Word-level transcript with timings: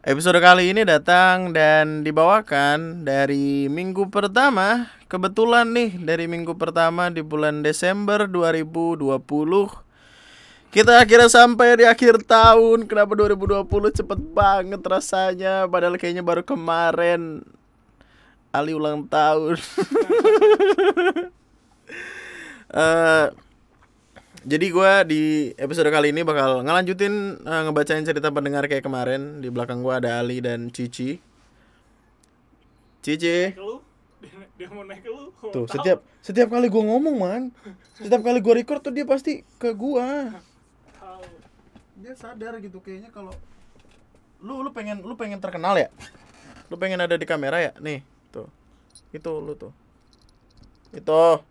Episode 0.00 0.40
kali 0.40 0.72
ini 0.72 0.80
datang 0.88 1.52
dan 1.52 2.00
dibawakan 2.00 3.04
dari 3.04 3.68
minggu 3.68 4.08
pertama. 4.08 4.88
Kebetulan 5.12 5.76
nih 5.76 6.00
dari 6.00 6.24
minggu 6.24 6.56
pertama 6.56 7.12
di 7.12 7.20
bulan 7.20 7.60
Desember 7.60 8.24
2020 8.24 9.20
Kita 10.72 11.04
akhirnya 11.04 11.28
sampai 11.28 11.76
di 11.76 11.84
akhir 11.84 12.24
tahun. 12.24 12.88
Kenapa 12.88 13.12
2020 13.12 13.68
cepet 14.00 14.20
banget 14.32 14.80
rasanya? 14.80 15.68
Padahal 15.68 16.00
kayaknya 16.00 16.24
baru 16.24 16.48
kemarin. 16.48 17.44
Ali 18.56 18.72
ulang 18.72 19.04
tahun. 19.04 19.60
Eh, 22.70 23.26
jadi 24.40 24.66
gue 24.72 24.92
di 25.04 25.22
episode 25.60 25.92
kali 25.92 26.16
ini 26.16 26.24
bakal 26.24 26.64
ngelanjutin 26.64 27.44
eh, 27.44 27.62
ngebacain 27.68 28.04
cerita 28.08 28.32
pendengar 28.32 28.64
kayak 28.64 28.80
kemarin. 28.80 29.44
Di 29.44 29.52
belakang 29.52 29.84
gue 29.84 29.92
ada 29.92 30.16
Ali 30.16 30.40
dan 30.40 30.72
Cici. 30.72 31.20
Cici. 33.04 33.52
Lu. 33.60 33.84
Dia, 34.20 34.36
dia 34.56 34.68
mau 34.72 34.84
naik 34.84 35.04
ke 35.04 35.12
lu. 35.12 35.28
Tuh 35.52 35.52
Tahu. 35.52 35.64
setiap 35.68 35.98
setiap 36.24 36.48
kali 36.52 36.68
gue 36.68 36.82
ngomong 36.84 37.16
man 37.16 37.42
Setiap 37.96 38.20
kali 38.20 38.40
gue 38.40 38.54
record 38.64 38.80
tuh 38.80 38.92
dia 38.96 39.04
pasti 39.04 39.44
ke 39.60 39.76
gue. 39.76 40.08
Dia 42.00 42.16
sadar 42.16 42.56
gitu 42.64 42.80
kayaknya 42.80 43.12
kalau 43.12 43.36
Lu 44.40 44.64
lu 44.64 44.72
pengen 44.72 45.04
lu 45.04 45.20
pengen 45.20 45.36
terkenal 45.36 45.76
ya? 45.76 45.92
Lu 46.72 46.80
pengen 46.80 47.04
ada 47.04 47.12
di 47.12 47.28
kamera 47.28 47.60
ya? 47.60 47.72
Nih 47.76 48.00
tuh. 48.32 48.48
Itu 49.12 49.36
lu 49.44 49.52
tuh. 49.52 49.76
Itu. 50.96 51.44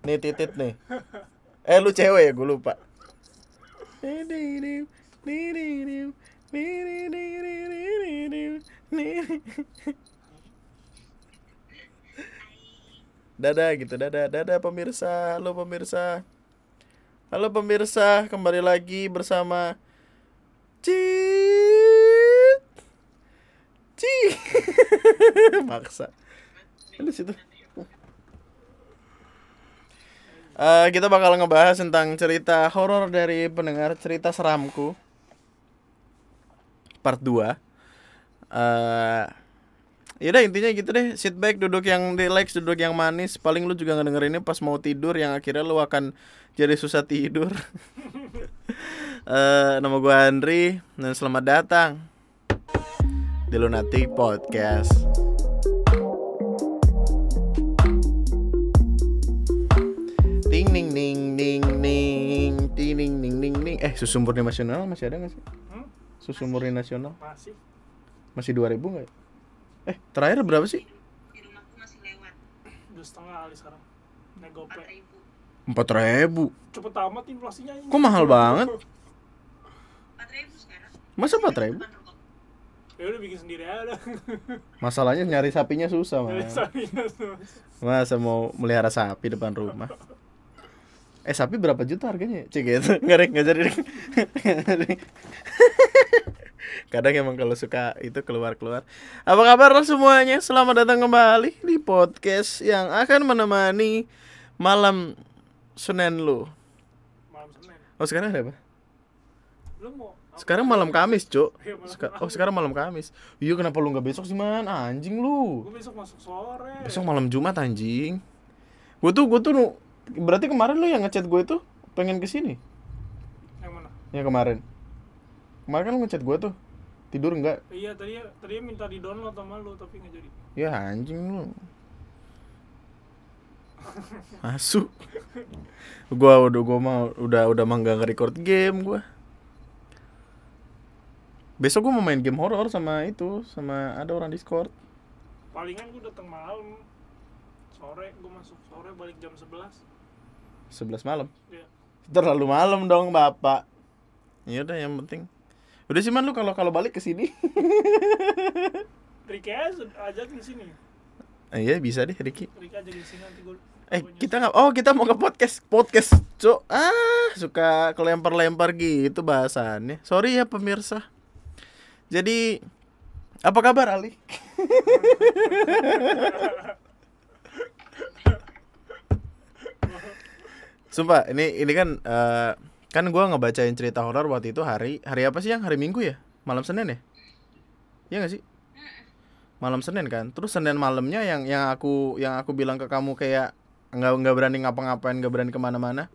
Nih 0.00 0.16
titit 0.16 0.56
nih 0.56 0.72
Eh 1.64 1.80
lu 1.80 1.96
cewek 1.96 2.28
ya 2.28 2.32
gue 2.36 2.44
lupa. 2.44 2.76
Dadah 13.40 13.70
gitu, 13.80 13.96
dadah, 13.96 14.28
dadah 14.28 14.60
pemirsa, 14.60 15.40
halo 15.40 15.56
pemirsa. 15.56 16.20
Halo 17.32 17.48
pemirsa, 17.48 18.28
kembali 18.28 18.60
lagi 18.60 19.08
bersama 19.08 19.80
Cit. 20.84 22.60
Cit. 23.96 24.36
Maksa. 25.72 26.12
Ada 27.00 27.08
situ 27.08 27.32
Eh, 30.54 30.88
kita 30.94 31.10
bakal 31.10 31.34
ngebahas 31.34 31.82
tentang 31.82 32.14
cerita 32.14 32.70
horor 32.70 33.10
dari 33.10 33.50
pendengar 33.50 33.98
cerita 33.98 34.30
seramku. 34.30 34.94
Part 37.02 37.20
2 37.20 37.58
eh 38.54 39.26
Yaudah 40.22 40.46
intinya 40.46 40.70
gitu 40.70 40.94
deh. 40.94 41.18
Sit 41.18 41.34
back 41.34 41.58
duduk 41.58 41.84
yang 41.84 42.14
relax 42.14 42.54
Duduk 42.54 42.78
yang 42.78 42.94
manis. 42.94 43.34
Paling 43.34 43.66
lu 43.66 43.74
juga 43.74 43.98
ngedengerinnya 43.98 44.40
pas 44.40 44.56
mau 44.62 44.78
tidur 44.78 45.18
Yang 45.18 45.42
akhirnya 45.42 45.66
lu 45.66 45.82
akan 45.82 46.14
jadi 46.54 46.78
susah 46.78 47.02
tidur. 47.02 47.50
Eh 49.24 49.74
Nama 49.80 49.96
gue 50.04 50.14
Andri 50.14 50.62
Dan 51.00 51.16
selamat 51.16 51.44
datang 51.48 51.90
Di 53.48 53.56
Lunatic 53.56 54.12
Podcast 54.12 55.23
Eh 63.94 63.96
susu 63.96 64.18
murni 64.18 64.42
nasional 64.42 64.90
masih 64.90 65.06
ada 65.06 65.22
gak 65.22 65.30
sih? 65.30 65.42
Hmm? 65.70 65.86
Susu 66.18 66.44
murni 66.44 66.74
nasional 66.74 67.14
masih 67.16 67.54
Masih 68.34 68.50
2000 68.50 68.74
nggak? 68.74 69.06
Eh 69.86 69.96
terakhir 70.10 70.42
berapa 70.42 70.66
sih? 70.66 70.82
di 71.30 71.38
rumahku 71.40 71.74
masih 71.78 71.98
lewat 72.02 72.34
dua 72.90 73.04
setengah 73.06 73.34
kali 73.40 73.54
sekarang 73.54 73.82
empat 75.64 75.88
ribu 75.94 76.44
cepet 76.68 76.92
amat 76.92 77.24
inflasinya 77.26 77.72
ini 77.72 77.86
Kok 77.86 78.00
mahal 78.02 78.24
banget? 78.26 78.68
empat 78.68 80.28
ribu 80.30 80.54
sekarang 80.58 80.90
Masa 81.14 81.34
empat 81.38 81.56
ribu? 81.56 81.80
Ya 82.94 83.04
udah 83.10 83.20
bikin 83.20 83.38
sendiri 83.38 83.64
aja 83.64 83.94
Masalahnya 84.84 85.22
nyari 85.22 85.50
sapinya 85.50 85.86
susah 85.86 86.22
mas 86.22 86.50
sapinya 86.50 87.02
tuh. 87.10 87.34
Masa 87.78 88.14
mau 88.18 88.50
melihara 88.54 88.90
sapi 88.90 89.30
depan 89.30 89.54
rumah 89.54 89.90
Eh 91.24 91.32
sapi 91.32 91.56
berapa 91.56 91.80
juta 91.88 92.12
harganya? 92.12 92.44
Cek 92.52 92.62
gitu 92.62 92.90
Nggak 93.04 93.32
nggak 93.32 93.44
jadi. 93.48 93.70
Kadang 96.92 97.14
emang 97.16 97.36
kalau 97.40 97.56
suka 97.56 97.96
itu 98.04 98.20
keluar-keluar 98.20 98.84
Apa 99.24 99.42
kabar 99.42 99.72
semuanya? 99.88 100.44
Selamat 100.44 100.84
datang 100.84 101.00
kembali 101.00 101.64
di 101.64 101.80
podcast 101.80 102.60
yang 102.60 102.92
akan 102.92 103.24
menemani 103.24 104.04
malam 104.60 105.16
Senin 105.74 106.20
lu 106.20 106.44
malam 107.32 107.50
senin 107.56 107.74
Oh 107.98 108.06
sekarang 108.06 108.28
ada 108.30 108.40
apa? 108.44 108.54
lu 109.80 109.90
mau? 109.96 110.12
Sekarang 110.34 110.66
malam 110.66 110.90
Kamis, 110.90 111.30
Cuk. 111.30 111.54
Iya, 111.62 111.78
Seka- 111.86 112.10
oh, 112.18 112.26
sekarang 112.26 112.50
malam 112.50 112.74
Kamis. 112.74 113.14
Iya, 113.38 113.54
kenapa 113.54 113.78
lu 113.78 113.94
nggak 113.94 114.02
besok 114.02 114.26
sih, 114.26 114.34
Man? 114.34 114.66
Anjing 114.66 115.22
lu. 115.22 115.62
gue 115.62 115.78
besok 115.78 115.94
masuk 115.94 116.18
sore 116.18 116.74
Besok 116.82 117.06
malam 117.06 117.30
Jumat 117.30 117.54
anjing. 117.54 118.18
Gue 118.98 119.10
tuh 119.14 119.30
gue 119.30 119.38
tuh 119.38 119.52
berarti 120.10 120.46
kemarin 120.48 120.76
lu 120.76 120.86
yang 120.86 121.02
ngechat 121.02 121.24
gue 121.24 121.42
tuh 121.44 121.60
pengen 121.94 122.20
ke 122.20 122.26
sini. 122.26 122.60
yang 123.62 123.72
mana 123.72 123.88
Ya 124.12 124.20
kemarin. 124.20 124.58
Kemarin 125.64 125.84
kan 125.88 125.92
lu 125.96 126.00
ngechat 126.04 126.22
gue 126.22 126.36
tuh. 126.38 126.52
Tidur 127.08 127.30
enggak? 127.30 127.62
iya 127.70 127.94
tadi 127.94 128.18
tadi 128.42 128.58
minta 128.58 128.90
di 128.90 128.98
download 128.98 129.32
sama 129.32 129.62
lu 129.62 129.78
tapi 129.78 130.02
nggak 130.02 130.12
jadi 130.12 130.28
Ya 130.58 130.74
anjing 130.74 131.30
lu. 131.30 131.46
Masuk. 134.42 134.90
gua 136.08 136.40
udah 136.42 136.60
gua 136.64 136.78
mau 136.80 137.00
udah 137.14 137.46
udah 137.52 137.64
mah 137.64 137.76
nggak 137.80 137.96
nge-record 138.02 138.34
game 138.40 138.82
gua. 138.82 139.00
Besok 141.54 141.86
gua 141.86 141.92
mau 141.94 142.02
main 142.02 142.18
game 142.18 142.34
horor 142.34 142.66
sama 142.66 143.06
itu, 143.06 143.44
sama 143.46 143.94
ada 143.94 144.10
orang 144.10 144.28
Discord. 144.28 144.70
palingan 145.54 145.86
gue 145.94 146.02
datang 146.02 146.26
malam 146.26 146.82
sore 147.70 148.10
gue 148.10 148.26
masuk 148.26 148.58
sore 148.66 148.90
balik 148.98 149.14
jam 149.22 149.30
11 149.30 149.70
11 150.74 151.06
malam. 151.06 151.30
ya 151.48 151.64
Terlalu 152.10 152.44
malam 152.50 152.90
dong, 152.90 153.14
Bapak. 153.14 153.64
Ya 154.44 154.66
udah 154.66 154.76
yang 154.76 154.98
penting. 155.00 155.30
Udah 155.88 156.00
sih 156.02 156.10
man 156.10 156.26
lu 156.26 156.34
kalau 156.34 156.52
kalau 156.52 156.74
balik 156.74 156.92
ke 156.92 157.00
sini. 157.00 157.30
Riki 159.30 159.48
aja 159.48 159.88
ajakin 160.12 160.40
sini 160.44 160.68
Eh, 161.54 161.64
iya 161.64 161.80
bisa 161.80 162.04
deh 162.04 162.12
Ricky. 162.12 162.50
Riki 162.60 162.76
ajakin 162.76 163.04
sini 163.06 163.22
nanti 163.24 163.40
gue 163.40 163.56
Eh 163.92 164.00
kita 164.16 164.40
nggak 164.40 164.54
oh 164.56 164.72
kita 164.72 164.96
mau 164.96 165.04
ke 165.04 165.14
podcast 165.14 165.60
podcast 165.68 166.16
cok 166.40 166.64
ah 166.72 167.28
suka 167.36 167.92
kelempar-lempar 167.92 168.72
gitu 168.74 169.20
bahasannya 169.20 170.00
sorry 170.00 170.40
ya 170.40 170.48
pemirsa 170.48 171.04
jadi 172.08 172.64
apa 173.44 173.60
kabar 173.60 173.94
Ali 173.94 174.16
Sumpah 180.94 181.26
ini 181.26 181.58
ini 181.58 181.72
kan 181.74 181.98
eh, 182.06 182.54
kan 182.94 183.04
gua 183.10 183.26
ngebacain 183.26 183.74
cerita 183.74 184.06
horor 184.06 184.30
waktu 184.30 184.54
itu 184.54 184.62
hari 184.62 185.02
hari 185.02 185.26
apa 185.26 185.42
sih 185.42 185.50
yang? 185.50 185.66
Hari 185.66 185.74
Minggu 185.74 185.98
ya? 186.06 186.22
Malam 186.46 186.62
Senin 186.62 186.86
ya? 186.86 186.98
Iya 188.14 188.16
gak 188.22 188.32
sih? 188.38 188.42
Malam 189.58 189.82
Senin 189.82 190.06
kan? 190.06 190.30
Terus 190.30 190.54
Senin 190.54 190.78
malamnya 190.78 191.26
yang 191.26 191.50
yang 191.50 191.74
aku 191.74 192.22
yang 192.22 192.38
aku 192.38 192.54
bilang 192.54 192.78
ke 192.78 192.86
kamu 192.86 193.18
kayak 193.18 193.58
nggak 193.90 194.12
nggak 194.22 194.34
berani 194.38 194.62
ngapa-ngapain 194.62 195.18
nggak 195.18 195.32
berani 195.34 195.50
ke 195.50 195.58
mana-mana. 195.58 196.06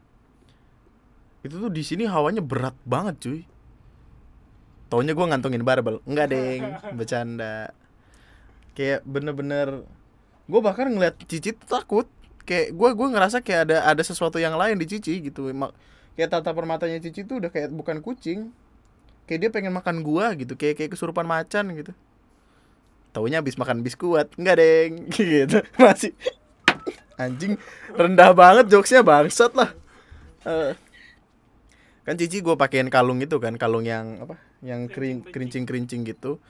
Itu 1.44 1.60
tuh 1.60 1.72
di 1.72 1.84
sini 1.84 2.08
hawanya 2.08 2.40
berat 2.40 2.80
banget 2.88 3.20
cuy. 3.20 3.42
Taunya 4.88 5.12
gue 5.12 5.26
ngantongin 5.28 5.68
barbel. 5.68 6.00
Enggak 6.08 6.32
deng. 6.32 6.64
Bercanda. 6.96 7.76
Kayak 8.80 9.04
bener-bener 9.04 9.84
gue 10.48 10.60
bahkan 10.64 10.88
ngeliat 10.88 11.20
Cici 11.28 11.52
tuh 11.52 11.68
takut 11.68 12.08
kayak 12.50 12.74
gue 12.74 12.90
gue 12.98 13.08
ngerasa 13.14 13.46
kayak 13.46 13.62
ada 13.70 13.78
ada 13.86 14.02
sesuatu 14.02 14.42
yang 14.42 14.58
lain 14.58 14.82
di 14.82 14.90
Cici 14.90 15.22
gitu. 15.22 15.54
Ma- 15.54 15.70
kayak 16.18 16.34
tatapan 16.34 16.66
matanya 16.66 16.98
Cici 16.98 17.22
tuh 17.22 17.38
udah 17.38 17.54
kayak 17.54 17.70
bukan 17.70 18.02
kucing. 18.02 18.50
Kayak 19.30 19.40
dia 19.46 19.50
pengen 19.54 19.78
makan 19.78 20.02
gua 20.02 20.34
gitu 20.34 20.58
kayak 20.58 20.82
kayak 20.82 20.98
kesurupan 20.98 21.30
macan 21.30 21.70
gitu. 21.78 21.94
Taunya 23.14 23.46
habis 23.46 23.54
makan 23.62 23.86
biskuit 23.86 24.26
enggak 24.34 24.58
deng. 24.58 25.06
Gitu. 25.14 25.62
Masih. 25.78 26.18
Anjing 27.22 27.62
rendah 27.94 28.34
banget 28.34 28.74
jokesnya 28.74 29.06
bangsat 29.06 29.54
lah. 29.54 29.70
Eh, 30.50 30.74
kan 32.08 32.18
cici 32.18 32.42
gue 32.42 32.58
pakein 32.58 32.90
kalung 32.90 33.22
itu 33.22 33.38
kan 33.38 33.54
kalung 33.62 33.86
yang 33.86 34.18
apa? 34.26 34.42
Yang 34.66 34.82
kering 34.98 35.18
kerincing 35.30 35.64
kerincing 35.70 36.02
gitu 36.10 36.42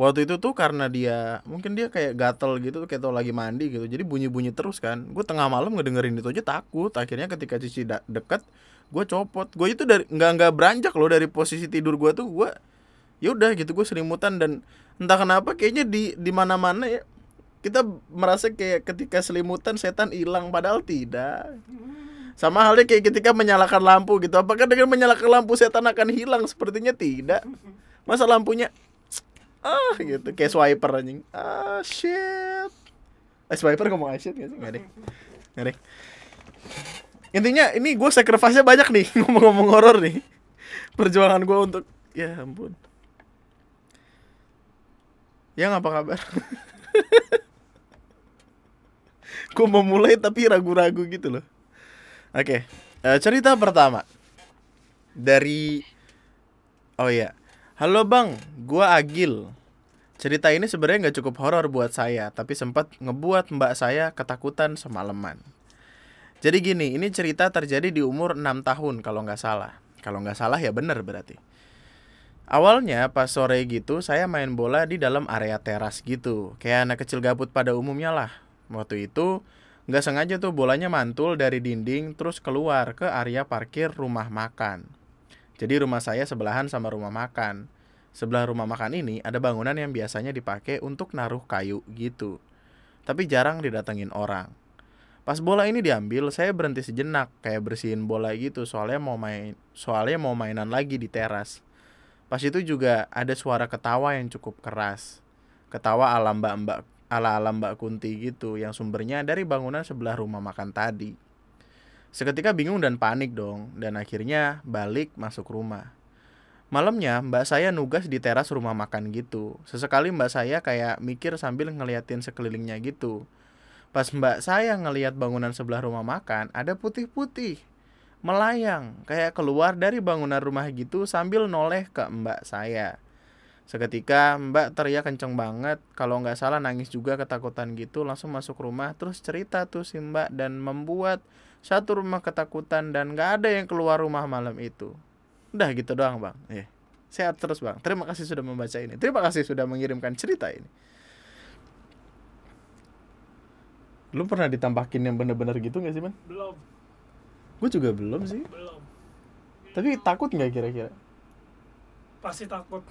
waktu 0.00 0.24
itu 0.24 0.40
tuh 0.40 0.56
karena 0.56 0.88
dia 0.88 1.44
mungkin 1.44 1.76
dia 1.76 1.92
kayak 1.92 2.16
gatel 2.16 2.56
gitu 2.64 2.88
kayak 2.88 3.04
tau 3.04 3.12
lagi 3.12 3.36
mandi 3.36 3.68
gitu. 3.68 3.84
Jadi 3.84 4.00
bunyi 4.00 4.32
bunyi 4.32 4.48
terus 4.48 4.80
kan. 4.80 5.04
Gue 5.12 5.20
tengah 5.28 5.52
malam 5.52 5.76
ngedengerin 5.76 6.16
itu 6.16 6.32
aja 6.32 6.40
takut. 6.40 6.88
Akhirnya 6.96 7.28
ketika 7.28 7.60
cici 7.60 7.84
deket 7.84 8.40
gue 8.88 9.04
copot. 9.04 9.52
Gue 9.52 9.76
itu 9.76 9.84
dari 9.84 10.08
nggak 10.08 10.30
nggak 10.40 10.52
beranjak 10.56 10.96
loh 10.96 11.12
dari 11.12 11.28
posisi 11.28 11.68
tidur 11.68 12.00
gue 12.00 12.16
tuh. 12.16 12.24
Gue 12.24 12.48
ya 13.20 13.36
udah 13.36 13.52
gitu 13.52 13.76
gue 13.76 13.84
selimutan 13.84 14.40
dan 14.40 14.64
entah 14.96 15.20
kenapa 15.20 15.52
kayaknya 15.52 15.84
di 15.84 16.16
di 16.16 16.32
mana 16.32 16.56
mana 16.56 16.88
ya 16.88 17.04
kita 17.60 17.84
merasa 18.08 18.48
kayak 18.48 18.88
ketika 18.88 19.20
selimutan 19.20 19.76
setan 19.76 20.16
hilang 20.16 20.48
padahal 20.48 20.80
tidak. 20.80 21.60
Sama 22.40 22.64
halnya 22.64 22.88
kayak 22.88 23.12
ketika 23.12 23.36
menyalakan 23.36 23.84
lampu 23.84 24.16
gitu. 24.24 24.40
Apakah 24.40 24.64
dengan 24.64 24.88
menyalakan 24.88 25.28
lampu 25.28 25.60
setan 25.60 25.84
akan 25.84 26.08
hilang? 26.08 26.40
Sepertinya 26.48 26.96
tidak. 26.96 27.44
Masa 28.08 28.24
lampunya 28.24 28.72
ah 29.60 29.94
gitu. 29.98 30.28
Kayak 30.32 30.52
swiper 30.52 30.90
anjing. 31.00 31.20
Ah 31.32 31.80
shit. 31.84 32.72
Eh 33.50 33.56
swiper 33.56 33.88
ngomong 33.90 34.12
ah 34.12 34.18
shit 34.20 34.36
gak 34.36 34.48
sih 34.50 34.56
nggak 34.56 34.72
deh. 34.80 34.84
Nggak 35.56 35.64
deh. 35.72 35.76
Intinya 37.30 37.70
ini 37.74 37.94
gue 37.94 38.10
sacrifice-nya 38.10 38.66
banyak 38.66 38.88
nih. 38.90 39.06
Ngomong-ngomong 39.22 39.68
horor 39.70 39.96
nih. 40.02 40.18
Perjuangan 40.98 41.42
gue 41.42 41.58
untuk 41.58 41.84
ya 42.16 42.34
ampun. 42.42 42.74
Yang 45.54 45.72
apa 45.82 45.88
kabar? 45.88 46.20
Gue 49.50 49.66
mau 49.66 49.82
mulai 49.82 50.14
tapi 50.14 50.46
ragu-ragu 50.46 51.02
gitu 51.10 51.26
loh. 51.26 51.44
Oke. 52.30 52.62
Eh, 53.02 53.18
cerita 53.18 53.58
pertama. 53.58 54.06
Dari 55.10 55.82
oh 57.02 57.10
ya 57.10 57.34
halo 57.80 58.04
bang 58.04 58.36
gue 58.68 58.84
Agil 58.84 59.48
cerita 60.20 60.52
ini 60.52 60.68
sebenarnya 60.68 61.08
nggak 61.08 61.16
cukup 61.16 61.40
horor 61.40 61.64
buat 61.72 61.88
saya 61.96 62.28
tapi 62.28 62.52
sempat 62.52 62.92
ngebuat 63.00 63.56
mbak 63.56 63.72
saya 63.72 64.12
ketakutan 64.12 64.76
semalaman 64.76 65.40
jadi 66.40 66.60
gini, 66.64 66.96
ini 66.96 67.12
cerita 67.12 67.52
terjadi 67.52 67.92
di 67.92 68.00
umur 68.00 68.32
6 68.32 68.64
tahun 68.64 69.04
kalau 69.04 69.28
nggak 69.28 69.36
salah. 69.36 69.76
Kalau 70.00 70.24
nggak 70.24 70.40
salah 70.40 70.56
ya 70.56 70.72
bener 70.72 70.96
berarti. 71.04 71.36
Awalnya 72.48 73.12
pas 73.12 73.28
sore 73.28 73.60
gitu 73.68 74.00
saya 74.00 74.24
main 74.24 74.56
bola 74.56 74.88
di 74.88 74.96
dalam 74.96 75.28
area 75.28 75.60
teras 75.60 76.00
gitu. 76.00 76.56
Kayak 76.56 76.88
anak 76.88 77.04
kecil 77.04 77.20
gabut 77.20 77.52
pada 77.52 77.76
umumnya 77.76 78.08
lah. 78.08 78.32
Waktu 78.72 79.12
itu 79.12 79.44
nggak 79.84 80.00
sengaja 80.00 80.40
tuh 80.40 80.56
bolanya 80.56 80.88
mantul 80.88 81.36
dari 81.36 81.60
dinding 81.60 82.16
terus 82.16 82.40
keluar 82.40 82.96
ke 82.96 83.04
area 83.04 83.44
parkir 83.44 83.92
rumah 83.92 84.32
makan. 84.32 84.99
Jadi 85.60 85.84
rumah 85.84 86.00
saya 86.00 86.24
sebelahan 86.24 86.72
sama 86.72 86.88
rumah 86.88 87.12
makan. 87.12 87.68
Sebelah 88.16 88.48
rumah 88.48 88.64
makan 88.64 88.96
ini 88.96 89.20
ada 89.20 89.36
bangunan 89.36 89.76
yang 89.76 89.92
biasanya 89.92 90.32
dipakai 90.32 90.80
untuk 90.80 91.12
naruh 91.12 91.44
kayu 91.44 91.84
gitu. 91.92 92.40
Tapi 93.04 93.28
jarang 93.28 93.60
didatengin 93.60 94.08
orang. 94.16 94.48
Pas 95.28 95.36
bola 95.38 95.68
ini 95.68 95.84
diambil, 95.84 96.32
saya 96.32 96.56
berhenti 96.56 96.80
sejenak 96.80 97.28
kayak 97.44 97.60
bersihin 97.60 98.08
bola 98.08 98.32
gitu 98.32 98.64
soalnya 98.64 98.96
mau 98.96 99.20
main 99.20 99.52
soalnya 99.76 100.16
mau 100.16 100.32
mainan 100.32 100.72
lagi 100.72 100.96
di 100.96 101.12
teras. 101.12 101.60
Pas 102.32 102.40
itu 102.40 102.64
juga 102.64 103.04
ada 103.12 103.36
suara 103.36 103.68
ketawa 103.68 104.16
yang 104.16 104.32
cukup 104.32 104.64
keras. 104.64 105.20
Ketawa 105.68 106.16
ala 106.16 106.32
mbak-mbak 106.32 106.82
ala 107.10 107.36
ala 107.36 107.50
Mbak 107.50 107.74
Kunti 107.74 108.14
gitu 108.22 108.54
yang 108.54 108.70
sumbernya 108.70 109.26
dari 109.26 109.42
bangunan 109.42 109.82
sebelah 109.82 110.14
rumah 110.14 110.38
makan 110.38 110.70
tadi. 110.70 111.12
Seketika 112.10 112.50
bingung 112.50 112.82
dan 112.82 112.98
panik 112.98 113.38
dong 113.38 113.70
dan 113.78 113.94
akhirnya 113.94 114.58
balik 114.66 115.14
masuk 115.14 115.46
rumah. 115.46 115.94
Malamnya 116.70 117.18
mbak 117.22 117.46
saya 117.46 117.74
nugas 117.74 118.06
di 118.06 118.22
teras 118.22 118.50
rumah 118.54 118.74
makan 118.74 119.10
gitu. 119.10 119.58
Sesekali 119.66 120.10
mbak 120.14 120.30
saya 120.30 120.62
kayak 120.62 120.98
mikir 121.02 121.34
sambil 121.38 121.70
ngeliatin 121.70 122.22
sekelilingnya 122.22 122.78
gitu. 122.82 123.26
Pas 123.90 124.06
mbak 124.10 124.42
saya 124.42 124.78
ngeliat 124.78 125.18
bangunan 125.18 125.50
sebelah 125.50 125.82
rumah 125.82 126.06
makan, 126.06 126.50
ada 126.54 126.78
putih-putih 126.78 127.58
melayang 128.20 129.00
kayak 129.08 129.32
keluar 129.32 129.74
dari 129.74 129.98
bangunan 129.98 130.38
rumah 130.38 130.68
gitu 130.70 131.10
sambil 131.10 131.50
noleh 131.50 131.90
ke 131.90 132.06
mbak 132.06 132.46
saya. 132.46 133.02
Seketika 133.66 134.34
mbak 134.38 134.74
teriak 134.74 135.06
kenceng 135.06 135.38
banget, 135.38 135.78
kalau 135.94 136.18
nggak 136.22 136.34
salah 136.34 136.58
nangis 136.58 136.90
juga 136.90 137.14
ketakutan 137.14 137.78
gitu, 137.78 138.02
langsung 138.02 138.34
masuk 138.34 138.58
rumah, 138.58 138.98
terus 138.98 139.22
cerita 139.22 139.66
tuh 139.66 139.86
si 139.86 139.98
mbak 139.98 140.30
dan 140.34 140.58
membuat 140.58 141.22
satu 141.60 142.00
rumah 142.00 142.20
ketakutan 142.20 142.90
dan 142.90 143.12
nggak 143.12 143.30
ada 143.40 143.48
yang 143.52 143.68
keluar 143.68 144.00
rumah 144.00 144.24
malam 144.24 144.56
itu. 144.58 144.96
Udah 145.52 145.68
gitu 145.72 145.92
doang 145.92 146.16
bang. 146.18 146.36
Eh, 146.48 146.66
sehat 147.08 147.36
terus 147.36 147.60
bang. 147.60 147.76
Terima 147.78 148.08
kasih 148.08 148.24
sudah 148.24 148.40
membaca 148.40 148.78
ini. 148.78 148.96
Terima 148.96 149.20
kasih 149.20 149.44
sudah 149.44 149.68
mengirimkan 149.68 150.16
cerita 150.16 150.48
ini. 150.48 150.66
Lu 154.10 154.26
pernah 154.26 154.50
ditampakin 154.50 155.06
yang 155.06 155.14
bener-bener 155.14 155.54
gitu 155.58 155.78
gak 155.78 155.94
sih, 155.94 156.02
Man? 156.02 156.10
belum 156.26 156.54
Gue 157.60 157.68
juga 157.68 157.92
belum 157.92 158.24
sih. 158.24 158.42
belum 158.42 158.80
Tapi 159.70 160.00
takut 160.02 160.26
nggak 160.28 160.50
kira-kira? 160.50 160.90
pasti 162.20 162.44
takut 162.44 162.84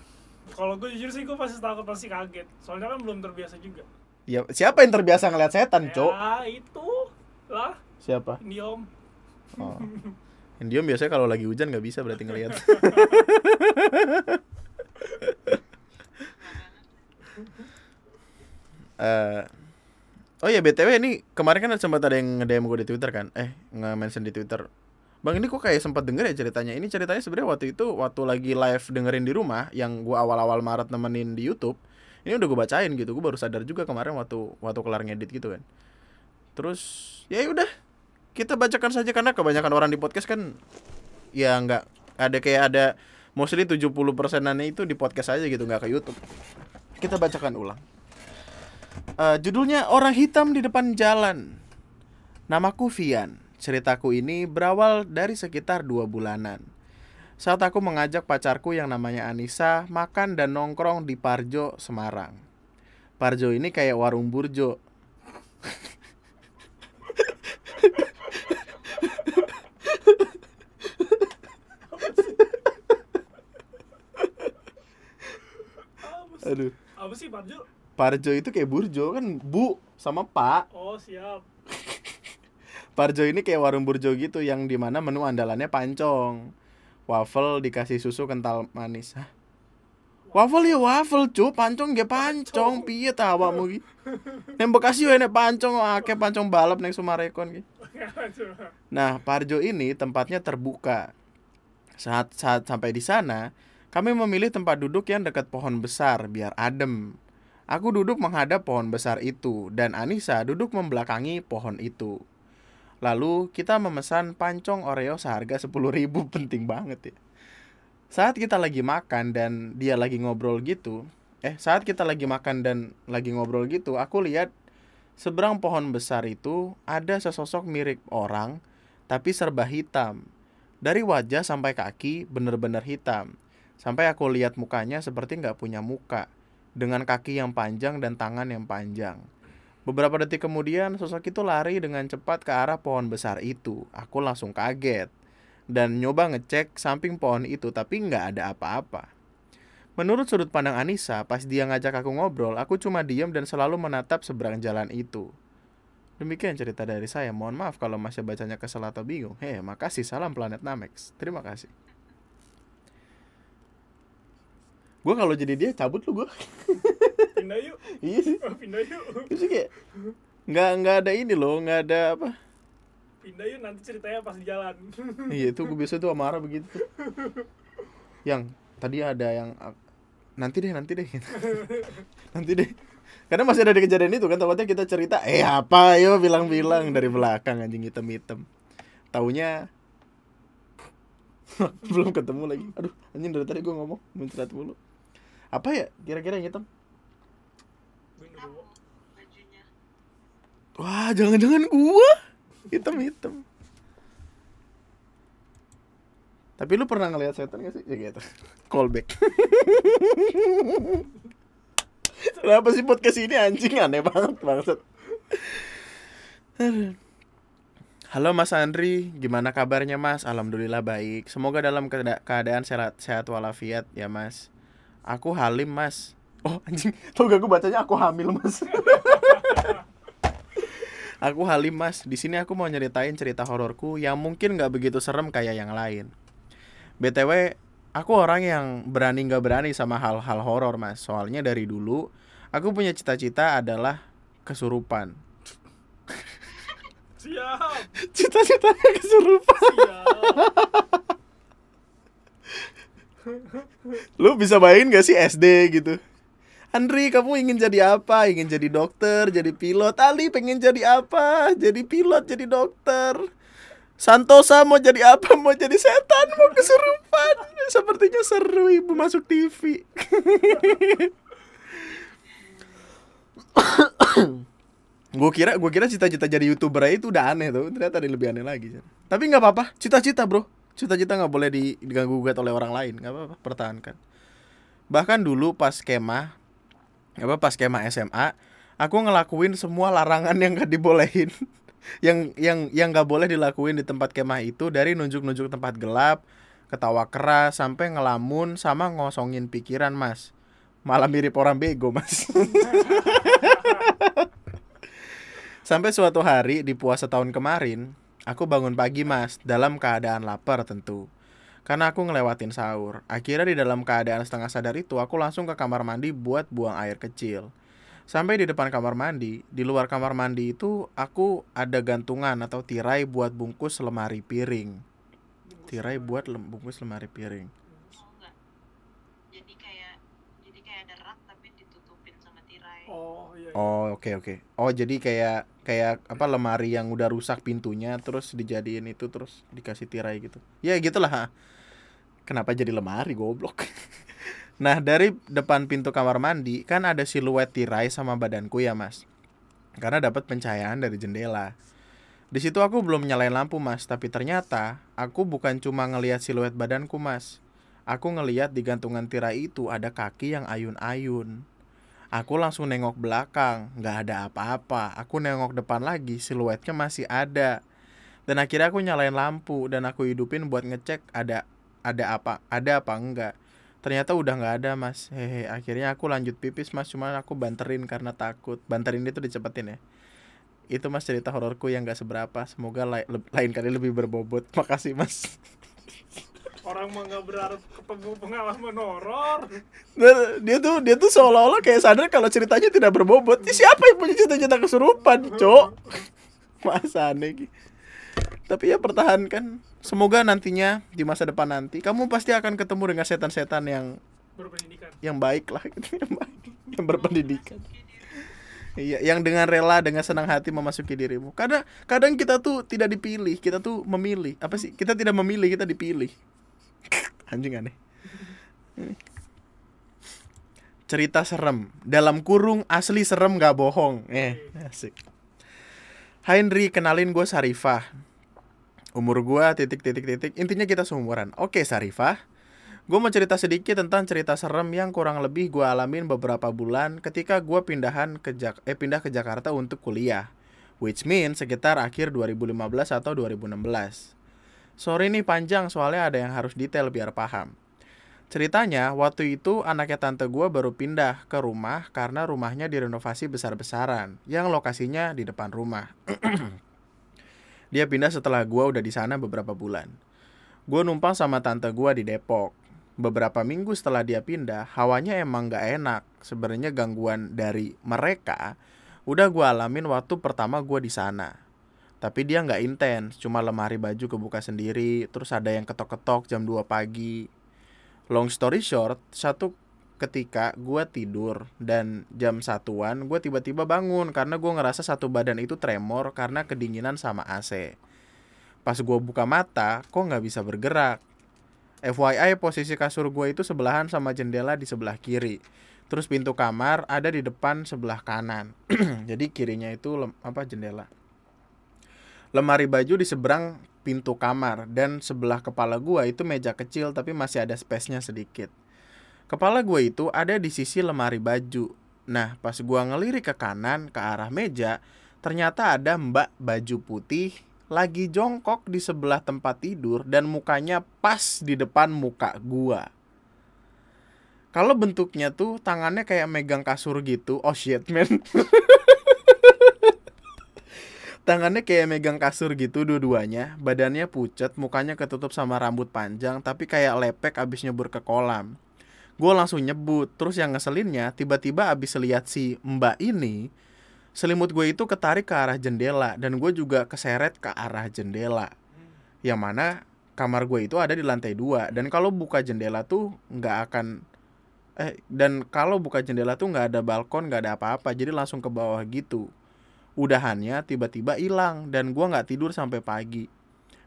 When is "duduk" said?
104.78-105.10, 107.90-108.22, 110.46-110.74